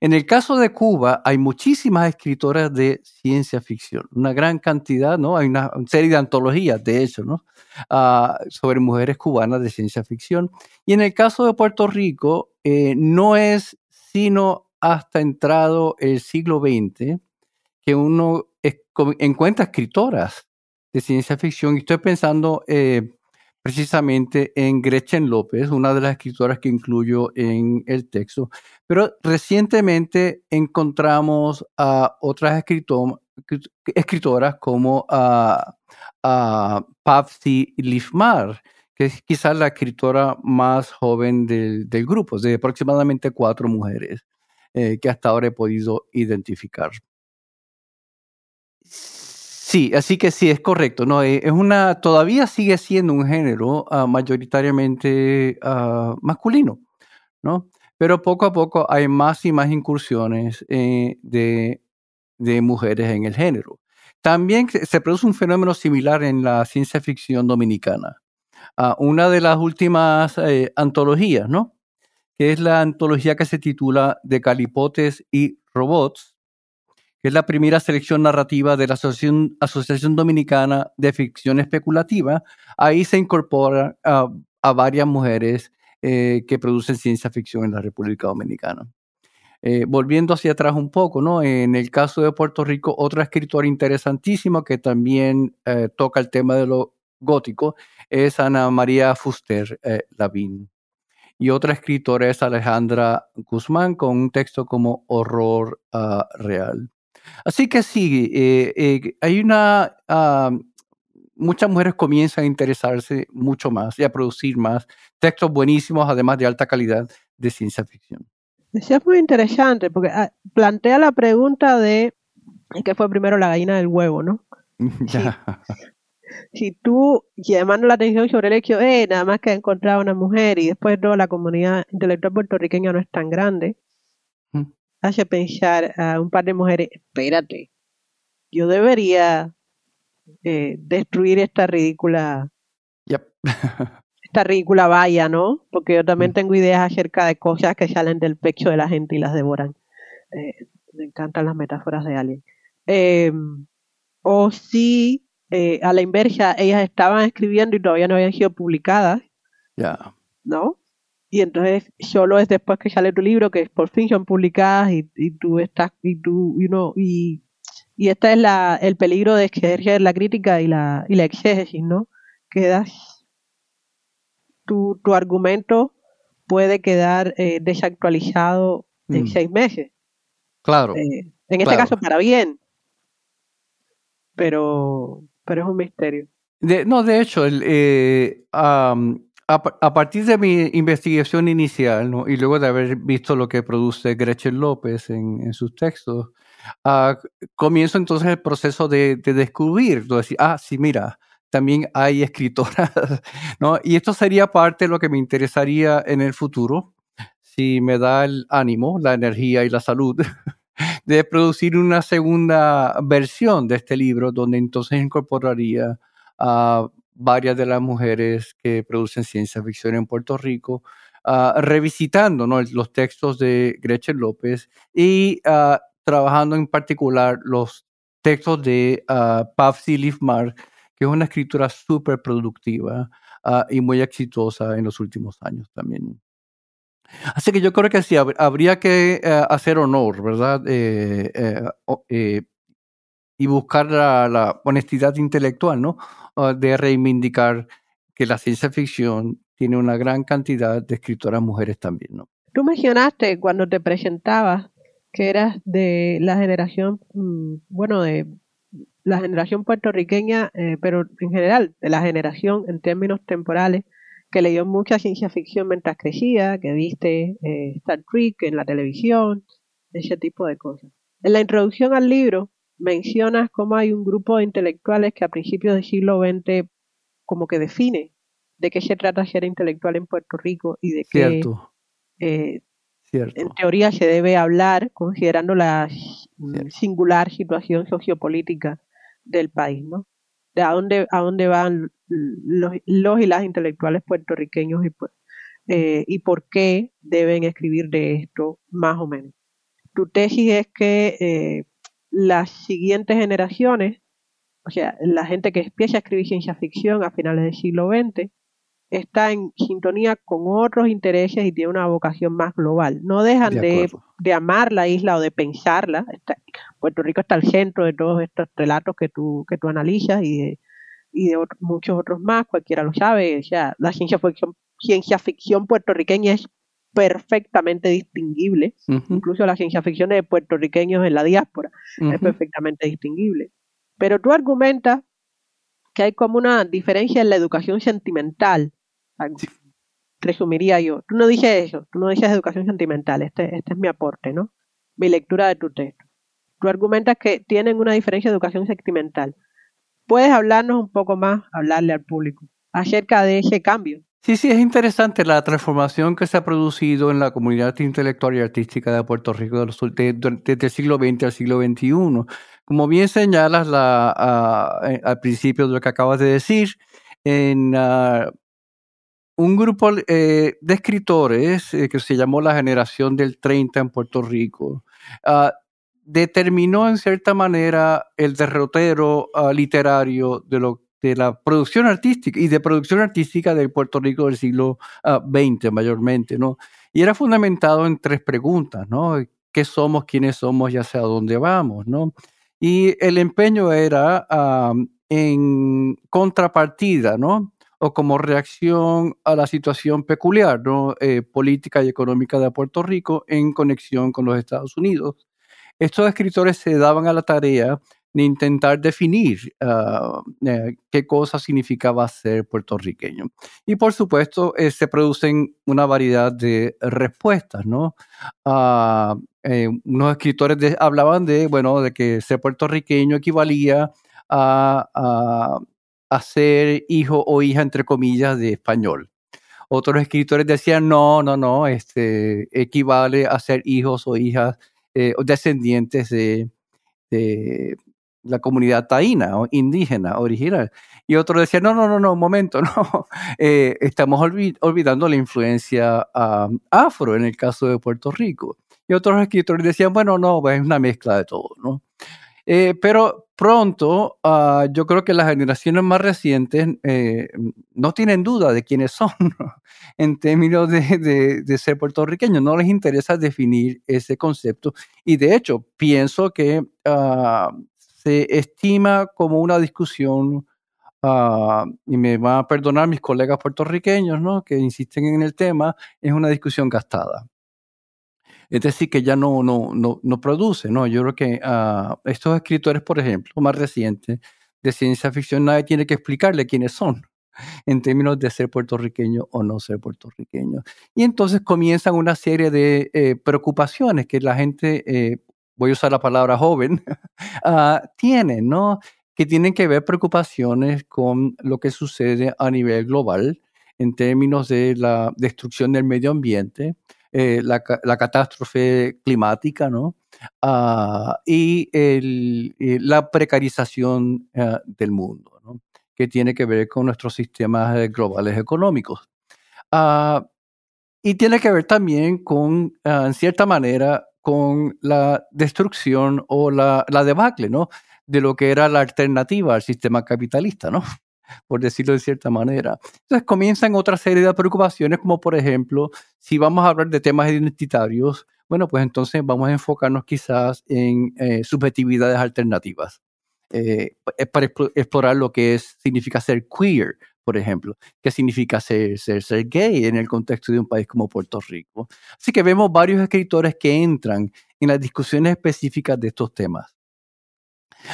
[0.00, 5.36] En el caso de Cuba, hay muchísimas escritoras de ciencia ficción, una gran cantidad, ¿no?
[5.36, 7.44] Hay una serie de antologías, de hecho, ¿no?
[7.90, 10.50] Ah, sobre mujeres cubanas de ciencia ficción.
[10.84, 16.60] Y en el caso de Puerto Rico, eh, no es sino hasta entrado el siglo
[16.60, 17.20] XX
[17.82, 18.46] que uno
[19.18, 20.46] encuentra escritoras
[20.92, 21.76] de ciencia ficción.
[21.76, 23.15] Y estoy pensando eh,
[23.66, 28.48] precisamente en Gretchen López, una de las escritoras que incluyo en el texto.
[28.86, 32.62] Pero recientemente encontramos a otras
[33.94, 35.74] escritoras como a,
[36.22, 36.86] a
[37.76, 38.62] Lifmar,
[38.94, 44.24] que es quizás la escritora más joven del, grupo, de aproximadamente cuatro mujeres
[44.74, 46.92] eh, que hasta ahora he podido identificar.
[49.68, 51.06] Sí, así que sí, es correcto.
[51.06, 56.78] No, eh, es una, todavía sigue siendo un género ah, mayoritariamente ah, masculino,
[57.42, 57.68] ¿no?
[57.98, 61.80] Pero poco a poco hay más y más incursiones eh, de,
[62.62, 63.80] mujeres en el género.
[64.20, 68.22] También se produce un fenómeno similar en la ciencia ficción dominicana.
[68.98, 71.74] Una de las últimas eh, antologías, ¿no?
[72.38, 76.35] Que es la antología que se titula De Calipotes y Robots,
[77.26, 82.42] es la primera selección narrativa de la Asociación, Dominicana de Ficción Especulativa.
[82.76, 88.86] Ahí se incorpora a varias mujeres eh, que producen ciencia ficción en la República Dominicana.
[89.62, 91.42] Eh, volviendo hacia atrás un poco, ¿no?
[91.42, 96.54] En el caso de Puerto Rico, otra escritora interesantísima que también eh, toca el tema
[96.54, 97.76] de lo gótico
[98.10, 99.80] es Ana María Fuster
[100.16, 100.70] Lavín.
[101.38, 106.90] Y otra escritora es Alejandra Guzmán con un texto como Horror ah, Real.
[107.44, 108.72] Así que sí,
[109.20, 109.96] hay una...
[110.08, 110.50] Ah,
[111.36, 114.86] muchas mujeres comienzan a interesarse mucho más y a producir más
[115.18, 118.26] textos buenísimos, además de alta calidad de ciencia ficción.
[118.72, 122.14] es muy interesante porque ah, plantea la pregunta de
[122.84, 124.44] qué fue primero la gallina del huevo, ¿no?
[126.52, 130.58] Si, tú llamando la atención sobre el hecho, eh, nada más que encontrar una mujer
[130.58, 133.76] y después toda la comunidad intelectual puertorriqueña no es tan grande.
[135.00, 137.70] Hace pensar a un par de mujeres, espérate,
[138.50, 139.54] yo debería
[140.44, 142.50] eh, destruir esta ridícula
[144.22, 145.64] esta ridícula valla, ¿no?
[145.70, 146.34] Porque yo también mm.
[146.34, 149.74] tengo ideas acerca de cosas que salen del pecho de la gente y las devoran.
[150.32, 152.44] Eh, me encantan las metáforas de alguien.
[152.86, 153.66] Em,
[154.22, 159.22] o si eh, a la inversa ellas estaban escribiendo y todavía no habían sido publicadas,
[159.76, 160.78] ya ¿no?
[161.28, 165.10] Y entonces solo es después que sale tu libro que por fin son publicadas y,
[165.16, 167.42] y tú estás y tú you know, y
[167.96, 171.82] y este es la, el peligro de ejercer la crítica y la, y la exégesis,
[171.82, 172.08] ¿no?
[172.50, 173.26] Quedas,
[174.66, 175.94] tu, tu argumento
[176.46, 179.28] puede quedar eh, desactualizado en mm.
[179.28, 179.92] seis meses.
[180.62, 180.94] Claro.
[180.94, 182.60] Eh, en este caso para bien.
[184.34, 186.28] Pero, pero es un misterio.
[186.60, 188.44] no, de hecho, el, eh,
[189.48, 192.26] a, partir de mi investigación inicial ¿no?
[192.26, 196.30] y luego de haber visto lo que produce Gretchen López en, sus textos,
[196.84, 197.14] uh,
[197.54, 201.18] comienzo entonces el proceso de, de descubrir, de decir, ah, sí, mira,
[201.50, 202.90] también hay escritoras,
[203.60, 203.78] ¿no?
[203.82, 206.92] Y esto sería parte de lo que me interesaría en el futuro,
[207.40, 210.16] si me da el ánimo, la energía y la salud,
[211.06, 215.98] de producir una segunda versión de este libro, donde entonces incorporaría
[216.38, 220.82] a varias de las mujeres que producen ciencia ficción en Puerto Rico,
[221.24, 227.86] uh, revisitando los textos de Gretchen López y uh, trabajando en particular los
[228.22, 230.54] textos de uh, Lifmar,
[230.96, 233.10] que es una escritura súper productiva
[233.44, 236.20] ah, y muy exitosa en los últimos años también.
[237.34, 240.62] Así que yo creo que sí, habría que eh, hacer honor, ¿verdad?
[240.66, 241.30] Eh,
[242.08, 242.42] eh,
[243.38, 245.96] y buscar la, honestidad intelectual, ¿no?
[246.36, 247.66] Ah, de reivindicar
[248.14, 252.28] que la ciencia ficción tiene una gran cantidad de escritoras mujeres también, ¿no?
[252.52, 254.70] Tú mencionaste cuando te presentabas
[255.12, 258.26] que eras de la generación, mm, bueno, de
[259.04, 263.84] la generación puertorriqueña, eh, pero en general, de la generación en términos temporales,
[264.30, 269.44] que leyó mucha ciencia ficción mientras crecía, que viste eh, Star Trek en la televisión,
[269.92, 270.90] ese tipo de cosas.
[271.22, 275.74] En la introducción al libro mencionas cómo hay un grupo de intelectuales que a principios
[275.74, 276.68] del siglo XX
[277.24, 278.12] como que define
[278.58, 281.42] de qué se trata ser intelectual en Puerto Rico y de qué
[282.18, 282.60] eh,
[283.12, 285.88] en teoría se debe hablar considerando la
[286.70, 288.80] singular situación sociopolítica
[289.24, 290.06] del país, ¿no?
[290.54, 292.72] De a dónde, a dónde van los,
[293.20, 295.12] y las intelectuales puertorriqueños y, pues,
[295.68, 299.32] eh, y por qué deben escribir de esto, más o menos.
[299.94, 301.64] Tu tesis es que eh,
[302.18, 304.00] las siguientes generaciones,
[304.64, 308.30] o sea, la gente que empieza a escribir ciencia ficción a finales del siglo XX,
[308.88, 313.00] está en sintonía con otros intereses y tiene una vocación más global.
[313.02, 316.06] No dejan de, amar la isla o de pensarla.
[316.80, 320.38] Puerto Rico está al centro de todos estos relatos que tú, que tú analizas y
[320.38, 320.58] de,
[321.12, 323.40] y de muchos otros más, cualquiera lo sabe.
[323.40, 326.48] O sea, la ciencia ficción, ciencia ficción puertorriqueña es
[326.96, 328.74] perfectamente distinguible.
[329.10, 333.52] Incluso la ciencia ficción de puertorriqueños en la diáspora es perfectamente distinguible.
[333.98, 335.02] Pero tú argumentas
[335.94, 338.72] que hay como una diferencia en la educación sentimental
[340.20, 341.02] resumiría yo.
[341.06, 344.50] Tú no dices eso, tú no dices educación sentimental, este, este es mi aporte, ¿no?
[344.96, 346.04] Mi lectura de tu texto.
[346.60, 349.36] Tú argumentas que tienen una diferencia de educación sentimental.
[350.06, 354.02] ¿Puedes hablarnos un poco más, hablarle al público acerca de ese cambio?
[354.22, 358.40] Sí, sí, es interesante la transformación que se ha producido en la comunidad intelectual y
[358.40, 361.92] artística de Puerto Rico desde el siglo XX al siglo XXI.
[362.64, 366.70] Como bien señalas la, eh, al principio de lo que acabas de decir,
[367.22, 368.30] en uh,
[369.36, 374.22] un grupo eh, de escritores eh, que se llamó la generación del 30 en Puerto
[374.22, 374.84] Rico,
[375.26, 375.50] uh,
[376.04, 382.48] determinó en cierta manera el derrotero uh, literario de, lo, de la producción artística y
[382.48, 386.58] de producción artística de Puerto Rico del siglo XX ah, mayormente, ¿no?
[386.92, 389.16] Y era fundamentado en tres preguntas, ¿no?
[389.56, 392.12] qué somos, quiénes somos y hacia dónde vamos, ¿no?
[392.60, 394.26] Y el empeño era
[395.08, 397.54] en contrapartida, ¿no?
[397.78, 400.94] O como reacción a la situación peculiar, ¿no?
[401.00, 405.26] Eh, política y económica de Puerto Rico en conexión con los Estados Unidos.
[405.78, 407.80] Estos escritores se daban a la tarea
[408.16, 413.26] de intentar definir ah, eh, qué cosa significaba ser puertorriqueño.
[413.66, 417.94] Y por supuesto, eh, se producen una variedad de respuestas, ¿no?
[418.46, 423.92] Ah, eh, unos escritores hablaban de, bueno, de que ser puertorriqueño equivalía
[424.30, 425.60] a,
[426.08, 429.10] a, ser hijo o hija, entre comillas, de español.
[429.68, 434.58] Otros escritores decían, no, no, no, este, equivale a ser hijos o hijas
[435.18, 436.48] o descendientes de,
[437.10, 437.76] de,
[438.28, 440.70] la comunidad taína o indígena original.
[441.06, 443.06] Y otro decía, no, no, no, no, un momento, no,
[443.38, 444.20] eh, estamos
[444.60, 446.06] olvidando la influencia
[446.70, 448.56] afro en el caso de Puerto Rico.
[448.88, 451.82] Y otros escritores decían, bueno, no, es una mezcla de todo, ¿no?
[452.46, 457.28] Eh, pero pronto, ah, yo creo que las generaciones más recientes eh,
[457.74, 459.10] no tienen duda de quiénes son
[459.98, 462.42] en términos de, de, ser puertorriqueños.
[462.42, 464.74] No les interesa definir ese concepto.
[465.04, 467.66] Y de hecho, pienso que uh,
[468.06, 470.46] se estima como una discusión,
[471.02, 474.44] ah, y me van a perdonar mis colegas puertorriqueños, ¿no?
[474.44, 477.26] que insisten en el tema, es una discusión gastada.
[478.48, 480.86] Es decir, que ya no, no, no, no produce, ¿no?
[480.86, 484.20] Yo creo que uh, estos escritores, por ejemplo, más recientes,
[484.62, 487.02] de ciencia ficción, nadie tiene que explicarle quiénes son
[487.66, 490.62] en términos de ser puertorriqueño o no ser puertorriqueño.
[490.94, 495.18] Y entonces comienzan una serie de eh, preocupaciones que la gente eh,
[495.56, 496.84] voy a usar la palabra joven,
[497.44, 498.80] uh, tienen, ¿no?
[499.14, 503.40] Que tienen que ver preocupaciones con lo que sucede a nivel global
[503.78, 506.76] en términos de la destrucción del medio ambiente,
[507.12, 509.96] eh, la, la, catástrofe climática, ¿no?
[510.42, 515.60] Uh, y, el, la precarización uh, del mundo, ¿no?
[515.94, 519.08] que tiene que ver con nuestros sistemas eh, globales económicos.
[521.02, 527.04] y tiene que ver también con, en cierta manera, con la destrucción o la, la,
[527.04, 527.68] debacle, ¿no?
[528.06, 530.82] De lo que era la alternativa al sistema capitalista, ¿no?
[531.46, 532.76] Por decirlo de cierta manera.
[533.02, 537.30] Entonces comienzan otra serie de preocupaciones, como por ejemplo, si vamos a hablar de temas
[537.30, 543.00] identitarios, bueno, pues entonces vamos a enfocarnos quizás en eh, subjetividades alternativas.
[543.50, 543.94] Eh,
[544.32, 546.96] para explorar lo que es, significa ser queer,
[547.26, 551.08] por ejemplo, qué significa ser, ser, ser gay en el contexto de un país como
[551.08, 551.88] Puerto Rico.
[552.16, 556.76] Así que vemos varios escritores que entran en las discusiones específicas de estos temas.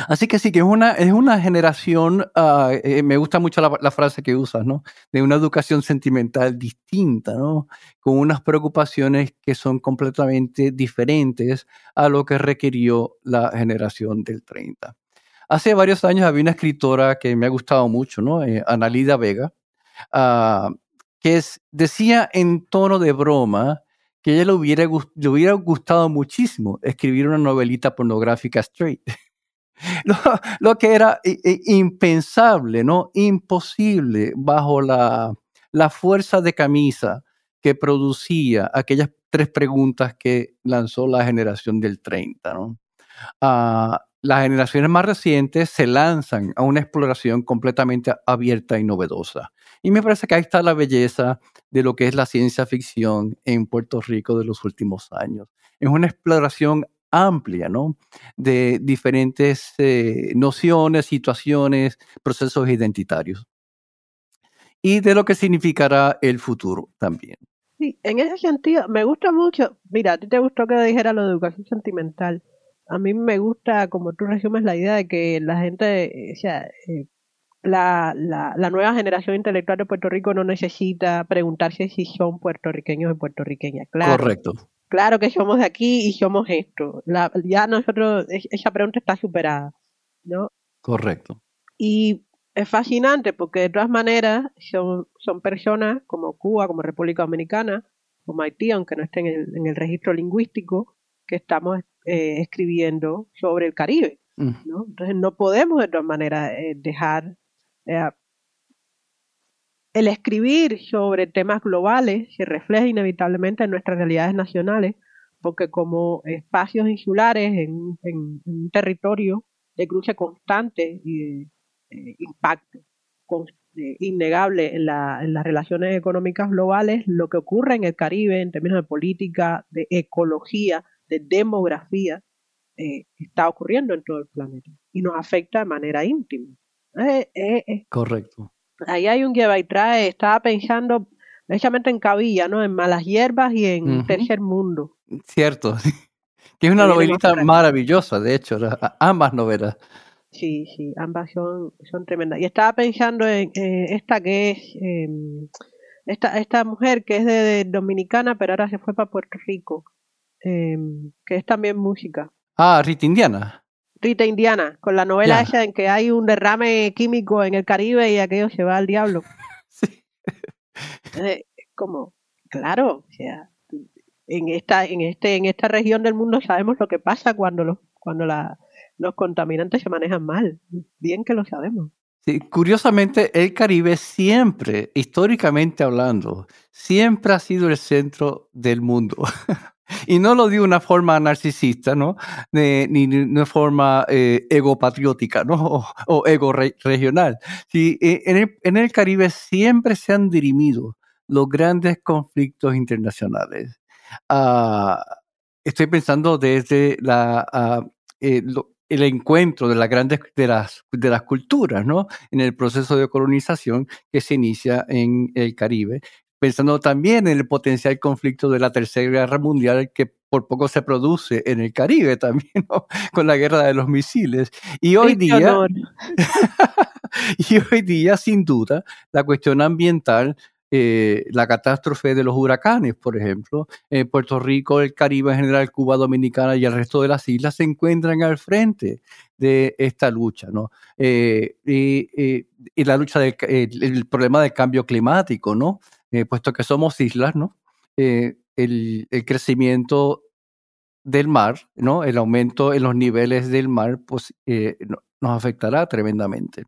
[0.06, 3.90] Así que sí, que es una, es una generación, uh, me gusta mucho la, la,
[3.90, 4.82] frase que usas, ¿no?
[5.12, 7.68] De una educación sentimental distinta, ¿no?
[8.00, 14.94] Con unas preocupaciones que son completamente diferentes a lo que requirió la generación del 30.
[15.48, 18.42] Hace varios años había una escritora que me ha gustado mucho, ¿no?
[18.44, 18.64] Eh,
[19.18, 19.52] Vega,
[20.12, 20.70] ah,
[21.20, 21.40] que
[21.70, 23.82] decía en tono de broma
[24.22, 29.00] que ella le hubiera, le hubiera gustado muchísimo escribir una novelita pornográfica straight.
[30.60, 33.10] lo, que era impensable, ¿no?
[33.14, 35.34] Imposible bajo la,
[35.72, 37.24] la fuerza de camisa
[37.60, 42.78] que producía aquellas tres preguntas que lanzó la generación del 30, ¿no?
[43.40, 49.52] Uh, las generaciones más recientes se lanzan a una exploración completamente abierta y novedosa.
[49.82, 53.36] Y me parece que ahí está la belleza de lo que es la ciencia ficción
[53.44, 55.48] en Puerto Rico de los últimos años.
[55.80, 57.96] Es una exploración amplia, ¿no?
[58.36, 63.44] De diferentes eh, nociones, situaciones, procesos identitarios.
[64.80, 67.36] Y de lo que significará el futuro también.
[67.78, 71.24] Sí, en ese sentido, me gusta mucho, mira, a ti te gustó que dijera lo
[71.24, 72.40] de educación sentimental
[72.92, 76.70] a mí me gusta, como tú resumes, la idea de que la gente, o sea,
[76.86, 77.06] eh,
[77.62, 83.12] la, la, la, nueva generación intelectual de Puerto Rico no necesita preguntarse si son puertorriqueños
[83.12, 83.88] o puertorriqueñas.
[83.90, 84.52] Claro, Correcto.
[84.88, 87.02] Claro que somos de aquí y somos esto.
[87.06, 89.72] La, ya nosotros, esa pregunta está superada,
[90.22, 90.52] ¿no?
[90.82, 91.40] Correcto.
[91.78, 97.86] Y es fascinante porque de todas maneras son, son personas como Cuba, como República Dominicana,
[98.26, 100.94] como Haití, aunque no estén en el, en el registro lingüístico,
[101.32, 104.20] que estamos eh, escribiendo sobre el Caribe.
[104.36, 104.84] ¿no?
[104.86, 107.38] Entonces no podemos de todas maneras eh, dejar
[107.86, 108.10] eh,
[109.94, 114.94] el escribir sobre temas globales se refleja inevitablemente en nuestras realidades nacionales,
[115.40, 117.96] porque como espacios insulares en,
[118.44, 121.44] un territorio de cruce constante y
[121.88, 122.80] de impacto
[124.00, 128.82] innegable en, en, las relaciones económicas globales, lo que ocurre en el Caribe en términos
[128.82, 132.22] de política, de ecología, de demografía
[132.76, 136.48] eh, está ocurriendo en todo el planeta y nos afecta de manera íntima.
[136.98, 138.52] Eh, eh, Correcto.
[138.86, 141.08] Ahí hay un lleva y trae, estaba pensando
[141.46, 142.64] precisamente en Cabilla, ¿no?
[142.64, 144.96] En Malas Hierbas y en Tercer Mundo.
[145.26, 145.76] Cierto,
[146.58, 148.58] que es una novelita maravillosa, de hecho,
[148.98, 149.76] ambas novelas.
[150.30, 152.40] Sí, sí, ambas son, son tremendas.
[152.40, 155.48] Y estaba pensando en esta que es, em,
[156.06, 159.84] esta, esta mujer que es de, Dominicana, pero ahora se fue para Puerto Rico,
[160.42, 162.30] em, que es también música.
[162.56, 163.64] Ah, Rita Indiana.
[164.00, 168.12] Rita Indiana, con la novela esa en que hay un derrame químico en el Caribe
[168.12, 169.22] y aquello se va al diablo.
[169.68, 170.04] sí.
[171.22, 172.12] Eh, como,
[172.48, 173.50] claro, o sea,
[174.26, 177.78] en esta, en este, en esta región del mundo sabemos lo que pasa cuando los,
[177.94, 178.58] cuando la,
[178.98, 180.58] los contaminantes se manejan mal.
[180.98, 181.90] Bien que lo sabemos.
[182.24, 189.16] Sí, curiosamente, el Caribe siempre, históricamente hablando, siempre ha sido el centro del mundo.
[190.06, 192.16] y no lo digo de una forma narcisista, ¿no?
[192.52, 195.84] ni de una forma eh, egopatriótica, ¿no?
[196.06, 197.38] O, ego regional.
[197.68, 200.96] Sí, e, en, el, en el Caribe siempre se han dirimido
[201.28, 203.80] los grandes conflictos internacionales.
[204.28, 205.02] Ah,
[205.64, 207.46] estoy pensando desde la,
[207.80, 207.90] uh,
[208.92, 212.08] el encuentro de las grandes de las, de las culturas, ¿no?
[212.30, 216.02] En el proceso de colonización que se inicia en el Caribe,
[216.42, 220.82] pensando también en el potencial conflicto de la Tercera Guerra Mundial que por poco se
[220.82, 222.86] produce en el Caribe también, ¿no?
[223.12, 224.50] con la guerra de los misiles.
[224.80, 225.38] Y hoy día,
[227.38, 228.82] y hoy día, sin duda,
[229.12, 230.36] la cuestión ambiental
[230.72, 233.68] eh, la catástrofe de los huracanes, por ejemplo.
[233.88, 237.54] En Puerto Rico, el Caribe en general, Cuba Dominicana y el resto de las islas
[237.54, 239.00] se encuentran al frente
[239.36, 240.72] de esta lucha, ¿no?
[240.96, 245.78] Eh, y, la lucha del el, problema del cambio climático, ¿no?
[246.12, 247.56] Eh, puesto que somos islas, ¿no?
[247.96, 250.22] El, el, crecimiento
[251.04, 252.04] del mar, ¿no?
[252.04, 256.64] El aumento en los niveles del mar, pues nos afectará tremendamente.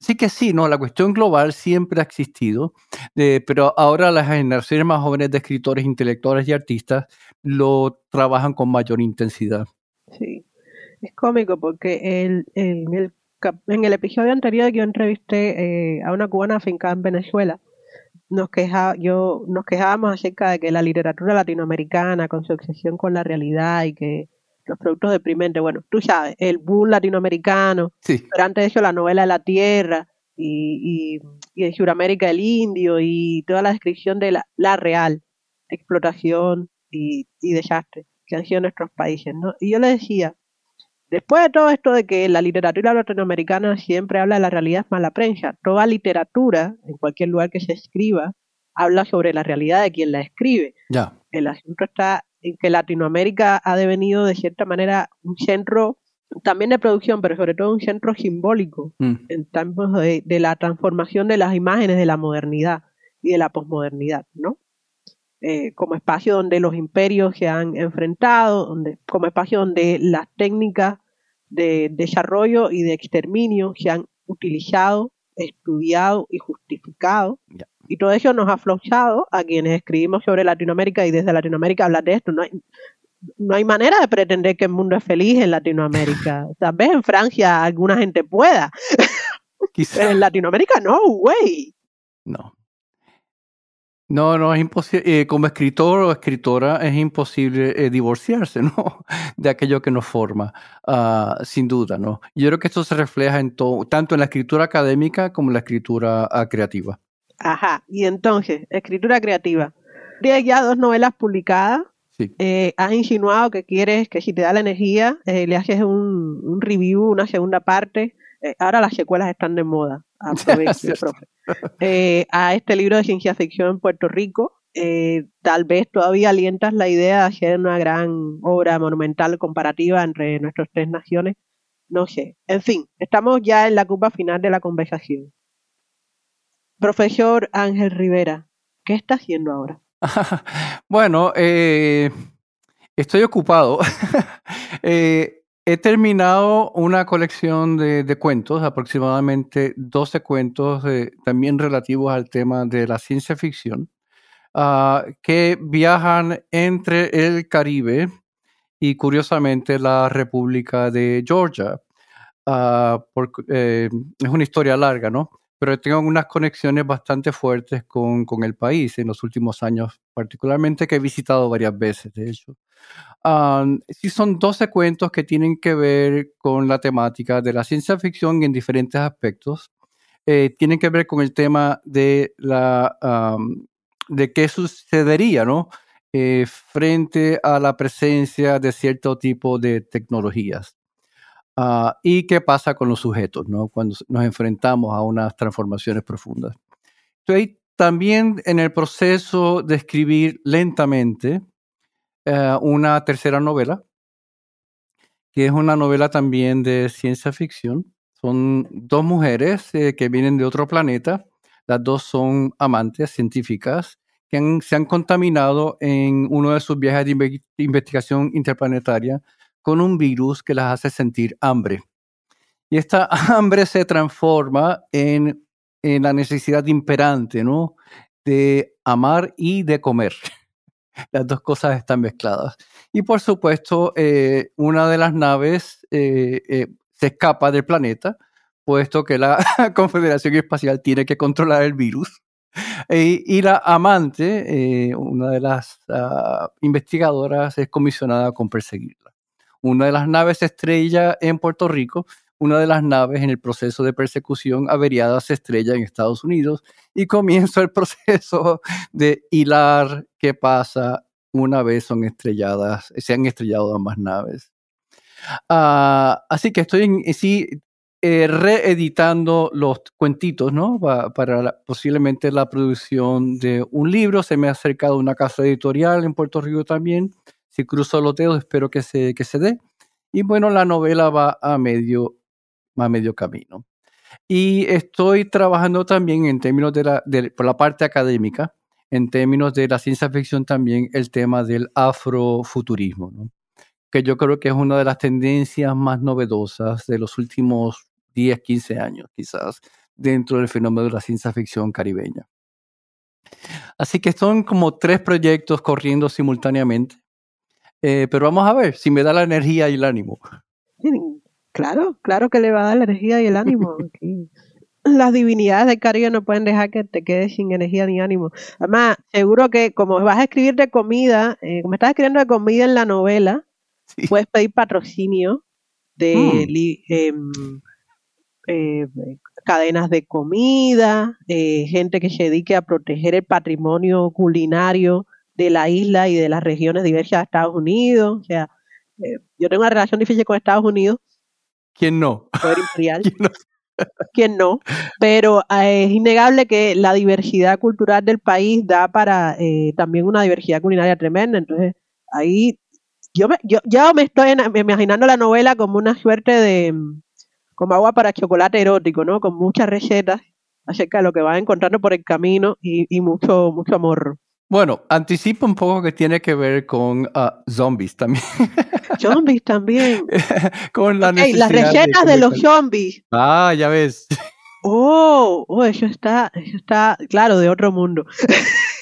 [0.00, 2.72] Así que sí, no, la cuestión global siempre ha existido,
[3.16, 7.06] eh, pero ahora las generaciones más jóvenes de escritores, intelectuales y artistas
[7.42, 9.66] lo trabajan con mayor intensidad.
[10.18, 10.44] Sí,
[11.00, 16.94] es cómico porque el, en el episodio anterior yo entrevisté eh, a una cubana afincada
[16.94, 17.60] en Venezuela.
[18.30, 23.14] Nos, queja, yo, nos quejábamos acerca de que la literatura latinoamericana, con su obsesión con
[23.14, 24.28] la realidad y que
[24.68, 25.62] los productos deprimentes.
[25.62, 30.08] Bueno, tú sabes, el boom latinoamericano, pero antes de eso la novela de la tierra
[30.36, 31.20] y,
[31.54, 35.22] y, en Sudamérica el indio y toda la descripción de la, real
[35.68, 39.54] explotación y, desastre que han sido nuestros países, ¿no?
[39.58, 40.34] Y yo le decía,
[41.10, 44.90] después de todo esto de que la literatura latinoamericana siempre habla de la realidad es
[44.90, 48.32] mala prensa, toda literatura, en cualquier lugar que se escriba,
[48.74, 50.74] habla sobre la realidad de quien la escribe.
[50.88, 51.18] Ya.
[51.30, 55.98] El asunto está en que Latinoamérica ha devenido de cierta manera un centro
[56.42, 59.14] también de producción, pero sobre todo un centro simbólico mm.
[59.28, 62.84] en términos de, la transformación de las imágenes de la modernidad
[63.22, 64.58] y de la posmodernidad, ¿no?
[65.40, 70.98] Eh, como espacio donde los imperios se han enfrentado, donde, como espacio donde las técnicas
[71.48, 77.38] de desarrollo y de exterminio se han utilizado, estudiado y justificado
[77.88, 82.04] y todo eso nos ha flochado a quienes escribimos sobre Latinoamérica y desde Latinoamérica hablar
[82.04, 82.32] de esto.
[82.32, 82.50] No hay,
[83.38, 86.46] no hay manera de pretender que el mundo es feliz en Latinoamérica.
[86.58, 88.70] Tal vez en Francia alguna gente pueda.
[89.94, 91.74] Pero en Latinoamérica no, güey.
[92.24, 92.54] No.
[94.08, 95.20] No, no es imposible.
[95.20, 99.04] Eh, como escritor o escritora es imposible eh, divorciarse, ¿no?
[99.36, 100.54] De aquello que nos forma,
[100.86, 102.20] uh, sin duda, ¿no?
[102.34, 105.54] Yo creo que esto se refleja en todo, tanto en la escritura académica como en
[105.54, 106.98] la escritura uh, creativa.
[107.38, 109.72] Ajá, y entonces, escritura creativa.
[110.20, 111.82] Tienes ya dos novelas publicadas.
[112.18, 112.34] Sí.
[112.38, 116.60] Eh, has insinuado que quieres que si te da la energía, eh, le haces un,
[116.60, 118.16] review, una segunda parte.
[118.40, 120.04] Eh, ahora las secuelas están de moda.
[120.20, 122.26] Aproveche, profe.
[122.30, 124.60] a este libro de ciencia ficción en Puerto Rico.
[125.42, 130.68] tal vez todavía alientas la idea de hacer una gran obra monumental comparativa entre nuestras
[130.72, 131.36] tres naciones.
[131.88, 132.36] No sé.
[132.46, 135.32] En fin, estamos ya en la curva final de la conversación.
[136.78, 138.46] Profesor Ángel Rivera,
[138.84, 139.80] ¿qué está haciendo ahora?
[140.88, 142.10] bueno, eh,
[142.96, 143.78] estoy ocupado.
[144.82, 145.37] Eh,
[145.70, 150.82] he terminado una colección de, cuentos, aproximadamente 12 cuentos
[151.26, 153.90] también relativos al tema de la ciencia ficción,
[154.54, 158.08] ah, que viajan entre el Caribe
[158.80, 161.78] y curiosamente la República de Georgia.
[162.46, 163.04] Ah,
[163.48, 163.90] eh,
[164.24, 165.37] es una historia larga, ¿no?
[165.58, 170.86] Pero tengo unas conexiones bastante fuertes con, con el país en los últimos años, particularmente
[170.86, 172.56] que he visitado varias veces, de hecho.
[173.88, 178.42] sí, son 12 cuentos que tienen que ver con la temática de la ciencia ficción
[178.42, 179.70] en diferentes aspectos.
[180.26, 182.96] Eh, tienen que ver con el tema de, la,
[184.08, 185.68] de qué sucedería, ¿no?
[186.12, 190.77] Eh, frente a la presencia de cierto tipo de tecnologías.
[191.60, 193.66] Ah, y qué pasa con los sujetos, ¿no?
[193.66, 196.54] Cuando nos enfrentamos a unas transformaciones profundas.
[197.18, 201.42] Estoy también en el proceso de escribir lentamente
[202.24, 203.82] eh, una tercera novela,
[205.32, 207.92] que es una novela también de ciencia ficción.
[208.12, 211.24] Son dos mujeres eh, que vienen de otro planeta.
[211.66, 213.98] Las dos son amantes científicas
[214.28, 219.20] que se han contaminado en uno de sus viajes de investigación interplanetaria
[219.68, 221.82] con un virus que las hace sentir hambre.
[222.70, 223.06] Y esta
[223.36, 225.44] hambre se transforma en,
[225.82, 227.76] la necesidad imperante, ¿no?
[228.24, 230.14] De amar y de comer.
[231.12, 232.56] Las dos cosas están mezcladas.
[232.94, 238.16] Y por supuesto, eh, una de las naves eh, eh, se escapa del planeta,
[238.64, 239.36] puesto que la
[239.74, 242.22] Confederación Espacial tiene que controlar el virus
[242.88, 249.07] y la amante, una de las ah, investigadoras, es comisionada con perseguirla.
[249.60, 252.06] Una de las naves estrella en Puerto Rico,
[252.38, 256.62] una de las naves en el proceso de persecución averiada se estrella en Estados Unidos
[256.94, 258.60] y comienza el proceso
[258.92, 264.52] de hilar qué pasa una vez son estrelladas, se han estrellado ambas naves.
[265.48, 267.02] Ah, así que estoy
[268.00, 270.78] eh, reeditando los cuentitos, ¿no?
[271.14, 274.22] para posiblemente la producción de un libro.
[274.22, 277.12] Se me ha acercado una casa editorial en Puerto Rico también.
[277.58, 279.58] Si cruzo los dedos, espero que se, que se dé.
[280.12, 282.14] Y bueno, la novela va a medio,
[282.76, 283.66] a medio camino.
[284.28, 287.02] Y estoy trabajando también en términos de la,
[287.36, 288.54] por la parte académica,
[288.92, 293.28] en términos de la ciencia ficción también, el tema del afrofuturismo, ¿no?
[293.90, 298.40] que yo creo que es una de las tendencias más novedosas de los últimos 10,
[298.40, 299.60] 15 años quizás
[299.96, 302.28] dentro del fenómeno de la ciencia ficción caribeña.
[303.76, 307.02] Así que son como tres proyectos corriendo simultáneamente,
[307.82, 310.18] eh, pero vamos a ver si me da la energía y el ánimo.
[311.52, 313.76] Claro, claro que le va a dar la energía y el ánimo.
[314.84, 318.30] Las divinidades del Caribe no pueden dejar que te quedes sin energía ni ánimo.
[318.60, 322.64] Además, seguro que como vas a escribir de comida, eh, como estás escribiendo de comida
[322.64, 323.44] en la novela,
[324.08, 325.42] puedes pedir patrocinio
[325.96, 326.14] de
[326.46, 326.92] mm.
[326.92, 327.32] em,
[328.46, 328.86] eh,
[329.44, 335.06] cadenas de comida, eh, gente que se dedique a proteger el patrimonio culinario
[335.38, 338.18] de la isla y de las regiones diversas de Estados Unidos.
[338.20, 338.50] O sea,
[339.02, 340.98] eh, yo tengo una relación difícil con Estados Unidos.
[341.74, 342.28] ¿Quién no?
[342.42, 343.02] Poder imperial.
[344.12, 344.58] ¿Quién no?
[344.98, 349.36] Pero es innegable que la diversidad cultural del país da para
[349.76, 351.38] también una diversidad culinaria tremenda.
[351.38, 351.74] Entonces,
[352.10, 352.58] ahí
[353.14, 356.74] yo, me, yo, yo me estoy imaginando la novela como una suerte de,
[357.54, 359.20] como agua para chocolate erótico, ¿no?
[359.20, 360.20] Con muchas recetas
[360.64, 364.16] acerca de lo que vas encontrando por el camino y, mucho, mucho amor.
[364.48, 368.24] Bueno, anticipo un poco que tiene que ver con ah, zombies también.
[368.98, 370.06] Zombies también.
[370.72, 373.02] con la las recetas de, los zombies.
[373.12, 374.06] Ah, ya ves.
[374.64, 378.04] Oh, oh, eso está, eso está, claro, de otro mundo.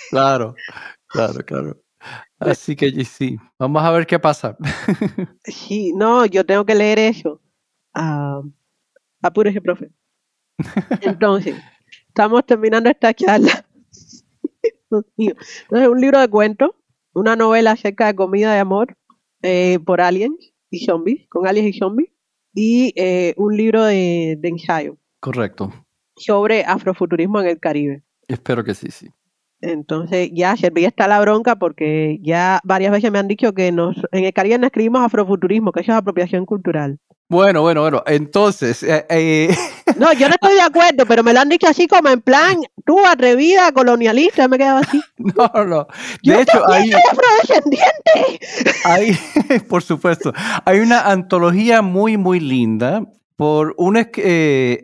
[0.09, 0.55] claro,
[1.07, 1.83] claro, claro.
[2.39, 4.57] Así que sí, vamos a ver qué pasa.
[5.45, 7.43] sí, no, yo tengo que leer eso.
[7.93, 8.41] Ah,
[9.27, 9.91] Apúrese, profe.
[11.01, 11.57] Entonces,
[12.09, 13.66] estamos terminando esta charla.
[14.91, 15.35] Entonces,
[15.89, 16.71] un libro de cuentos,
[17.13, 18.97] una novela acerca de comida de amor
[19.43, 22.11] eh, por aliens y zombies, con aliens y zombies,
[22.55, 24.97] y eh, un libro de, de ensayo.
[25.21, 25.73] Correcto.
[26.17, 28.03] Sobre afrofuturismo en el Caribe.
[28.29, 29.09] Espero que sí, sí.
[29.61, 33.97] Entonces ya serviría está la bronca porque ya varias veces me han dicho que nos,
[34.13, 36.99] en el Caribe no escribimos afrofuturismo, que eso es apropiación cultural.
[37.29, 38.03] Bueno, bueno, bueno.
[38.07, 38.83] Entonces.
[38.85, 39.57] Eh, eh,
[39.99, 42.59] no, yo no estoy de acuerdo, pero me lo han dicho así como en plan,
[42.85, 45.01] tú atrevida, colonialista, me he quedado así.
[45.19, 45.87] No, no.
[46.23, 46.91] De yo hecho, hay.
[46.93, 48.41] afrodescendiente!
[48.85, 49.19] Hay,
[49.69, 50.33] por supuesto.
[50.65, 53.03] Hay una antología muy, muy linda
[53.35, 54.81] por un eh,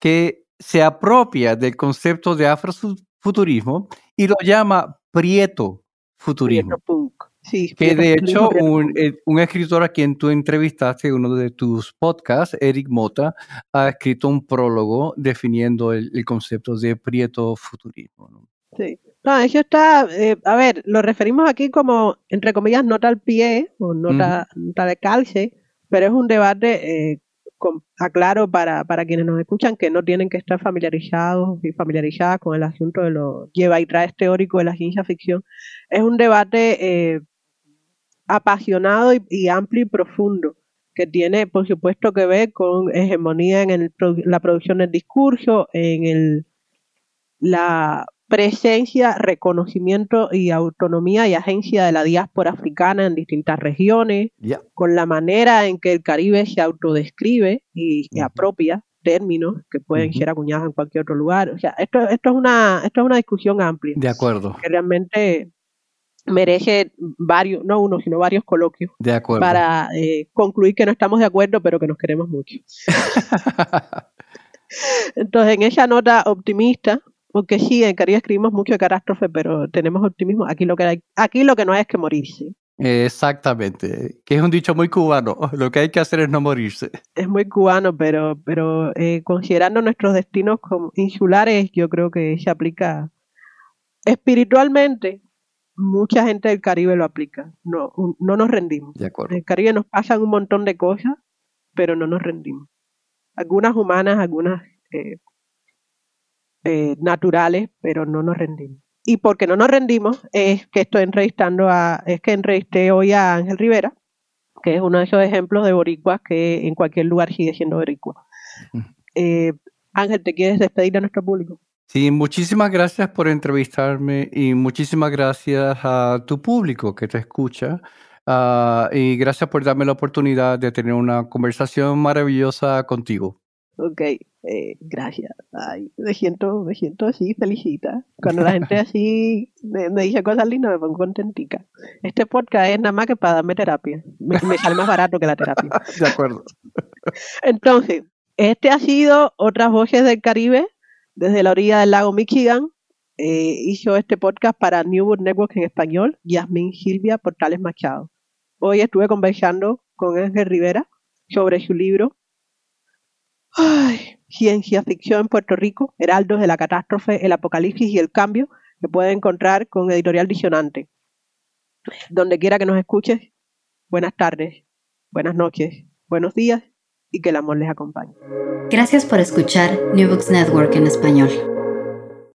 [0.00, 5.82] que se apropia del concepto de afrofuturismo y lo llama Prieto
[6.18, 6.76] Futurismo.
[6.78, 7.12] Prieto
[7.76, 8.50] que de hecho
[8.96, 13.34] eh, un, escritor a quien tú entrevistaste en uno de tus podcasts, Eric Mota,
[13.72, 18.48] ha escrito un prólogo definiendo el, concepto de prieto futurismo.
[18.76, 18.98] Sí.
[19.22, 23.72] No, eso está, eh, a ver, lo referimos aquí como, entre comillas, nota al pie
[23.78, 25.52] o nota, de calce,
[25.90, 27.20] pero es un debate eh,
[27.98, 32.56] aclaro para, para quienes nos escuchan que no tienen que estar familiarizados y familiarizadas con
[32.56, 35.44] el asunto de lo lleva y trae teórico de la ciencia ficción.
[35.90, 37.20] Es un debate eh,
[38.34, 40.56] apasionado y, amplio y profundo
[40.94, 43.92] que tiene, por supuesto, que ver con hegemonía en
[44.24, 46.46] la producción del discurso, en el,
[47.38, 54.30] la presencia, reconocimiento y autonomía y agencia de la diáspora africana en distintas regiones,
[54.72, 60.12] con la manera en que el Caribe se autodescribe y se apropia términos que pueden
[60.12, 61.50] ser acuñados en cualquier otro lugar.
[61.50, 63.94] O sea, esto, esto, es una, esto es una discusión amplia.
[63.96, 64.56] De acuerdo.
[64.62, 65.50] Que realmente
[66.30, 68.92] merece varios, no uno, sino varios coloquios.
[68.98, 69.40] De acuerdo.
[69.40, 72.56] Para eh, concluir que no estamos de acuerdo, pero que nos queremos mucho.
[75.16, 77.00] Entonces, en esa nota optimista,
[77.32, 80.46] porque sí, en Caribe escribimos mucho de catástrofe, pero tenemos optimismo.
[80.48, 82.54] Aquí lo que hay, aquí lo que no hay es que morirse.
[82.82, 85.36] Exactamente, que es un dicho muy cubano.
[85.52, 86.90] Lo que hay que hacer es no morirse.
[87.14, 92.48] Es muy cubano, pero, pero eh, considerando nuestros destinos como insulares, yo creo que se
[92.48, 93.10] aplica
[94.06, 95.20] espiritualmente.
[95.80, 97.52] Mucha gente del Caribe lo aplica.
[97.64, 98.94] No, no nos rendimos.
[98.94, 99.32] De acuerdo.
[99.32, 101.14] En el Caribe nos pasan un montón de cosas,
[101.74, 102.68] pero no nos rendimos.
[103.34, 104.62] Algunas humanas, algunas
[104.92, 105.18] eh,
[106.64, 108.82] eh, naturales, pero no nos rendimos.
[109.04, 113.36] Y porque no nos rendimos es que estoy entrevistando a, es que entrevisté hoy a
[113.36, 113.94] Ángel Rivera,
[114.62, 118.26] que es uno de esos ejemplos de boricuas que en cualquier lugar sigue siendo boricua.
[119.14, 119.52] Eh,
[119.92, 121.60] Ángel, ¿te quieres despedir a nuestro público?
[121.92, 127.82] Sí, muchísimas gracias por entrevistarme y muchísimas gracias a tu público que te escucha.
[128.24, 133.40] Ah, y gracias por darme la oportunidad de tener una conversación maravillosa contigo.
[133.74, 135.32] Ok, eh, gracias.
[135.52, 138.04] Ay, me siento, me siento así, felicita.
[138.22, 141.66] Cuando la gente así me, dice cosas lindas, me pongo contentica.
[142.04, 144.00] Este podcast es nada más que para darme terapia.
[144.20, 145.68] Me, sale más barato que la terapia.
[145.98, 146.44] De acuerdo.
[147.42, 148.04] Entonces,
[148.36, 150.68] este ha sido Otras Voces del Caribe,
[151.20, 152.70] desde la orilla del lago Michigan.
[153.18, 158.10] Eh, hizo este podcast para New World Network en español, Yasmin Silvia Portales Machado.
[158.58, 160.88] Hoy estuve conversando con Ángel Rivera
[161.28, 162.16] sobre su libro
[163.52, 168.48] Ay, ciencia ficción en Puerto Rico, Heraldos de la Catástrofe, el Apocalipsis y el Cambio,
[168.80, 170.88] que puede encontrar con Editorial Visionante.
[172.08, 173.20] Donde quiera que nos escuches,
[173.90, 174.64] buenas tardes,
[175.10, 176.69] buenas noches, buenos días
[177.10, 178.12] y que el amor les acompañe.
[178.70, 181.30] Gracias por escuchar New Books Network en español.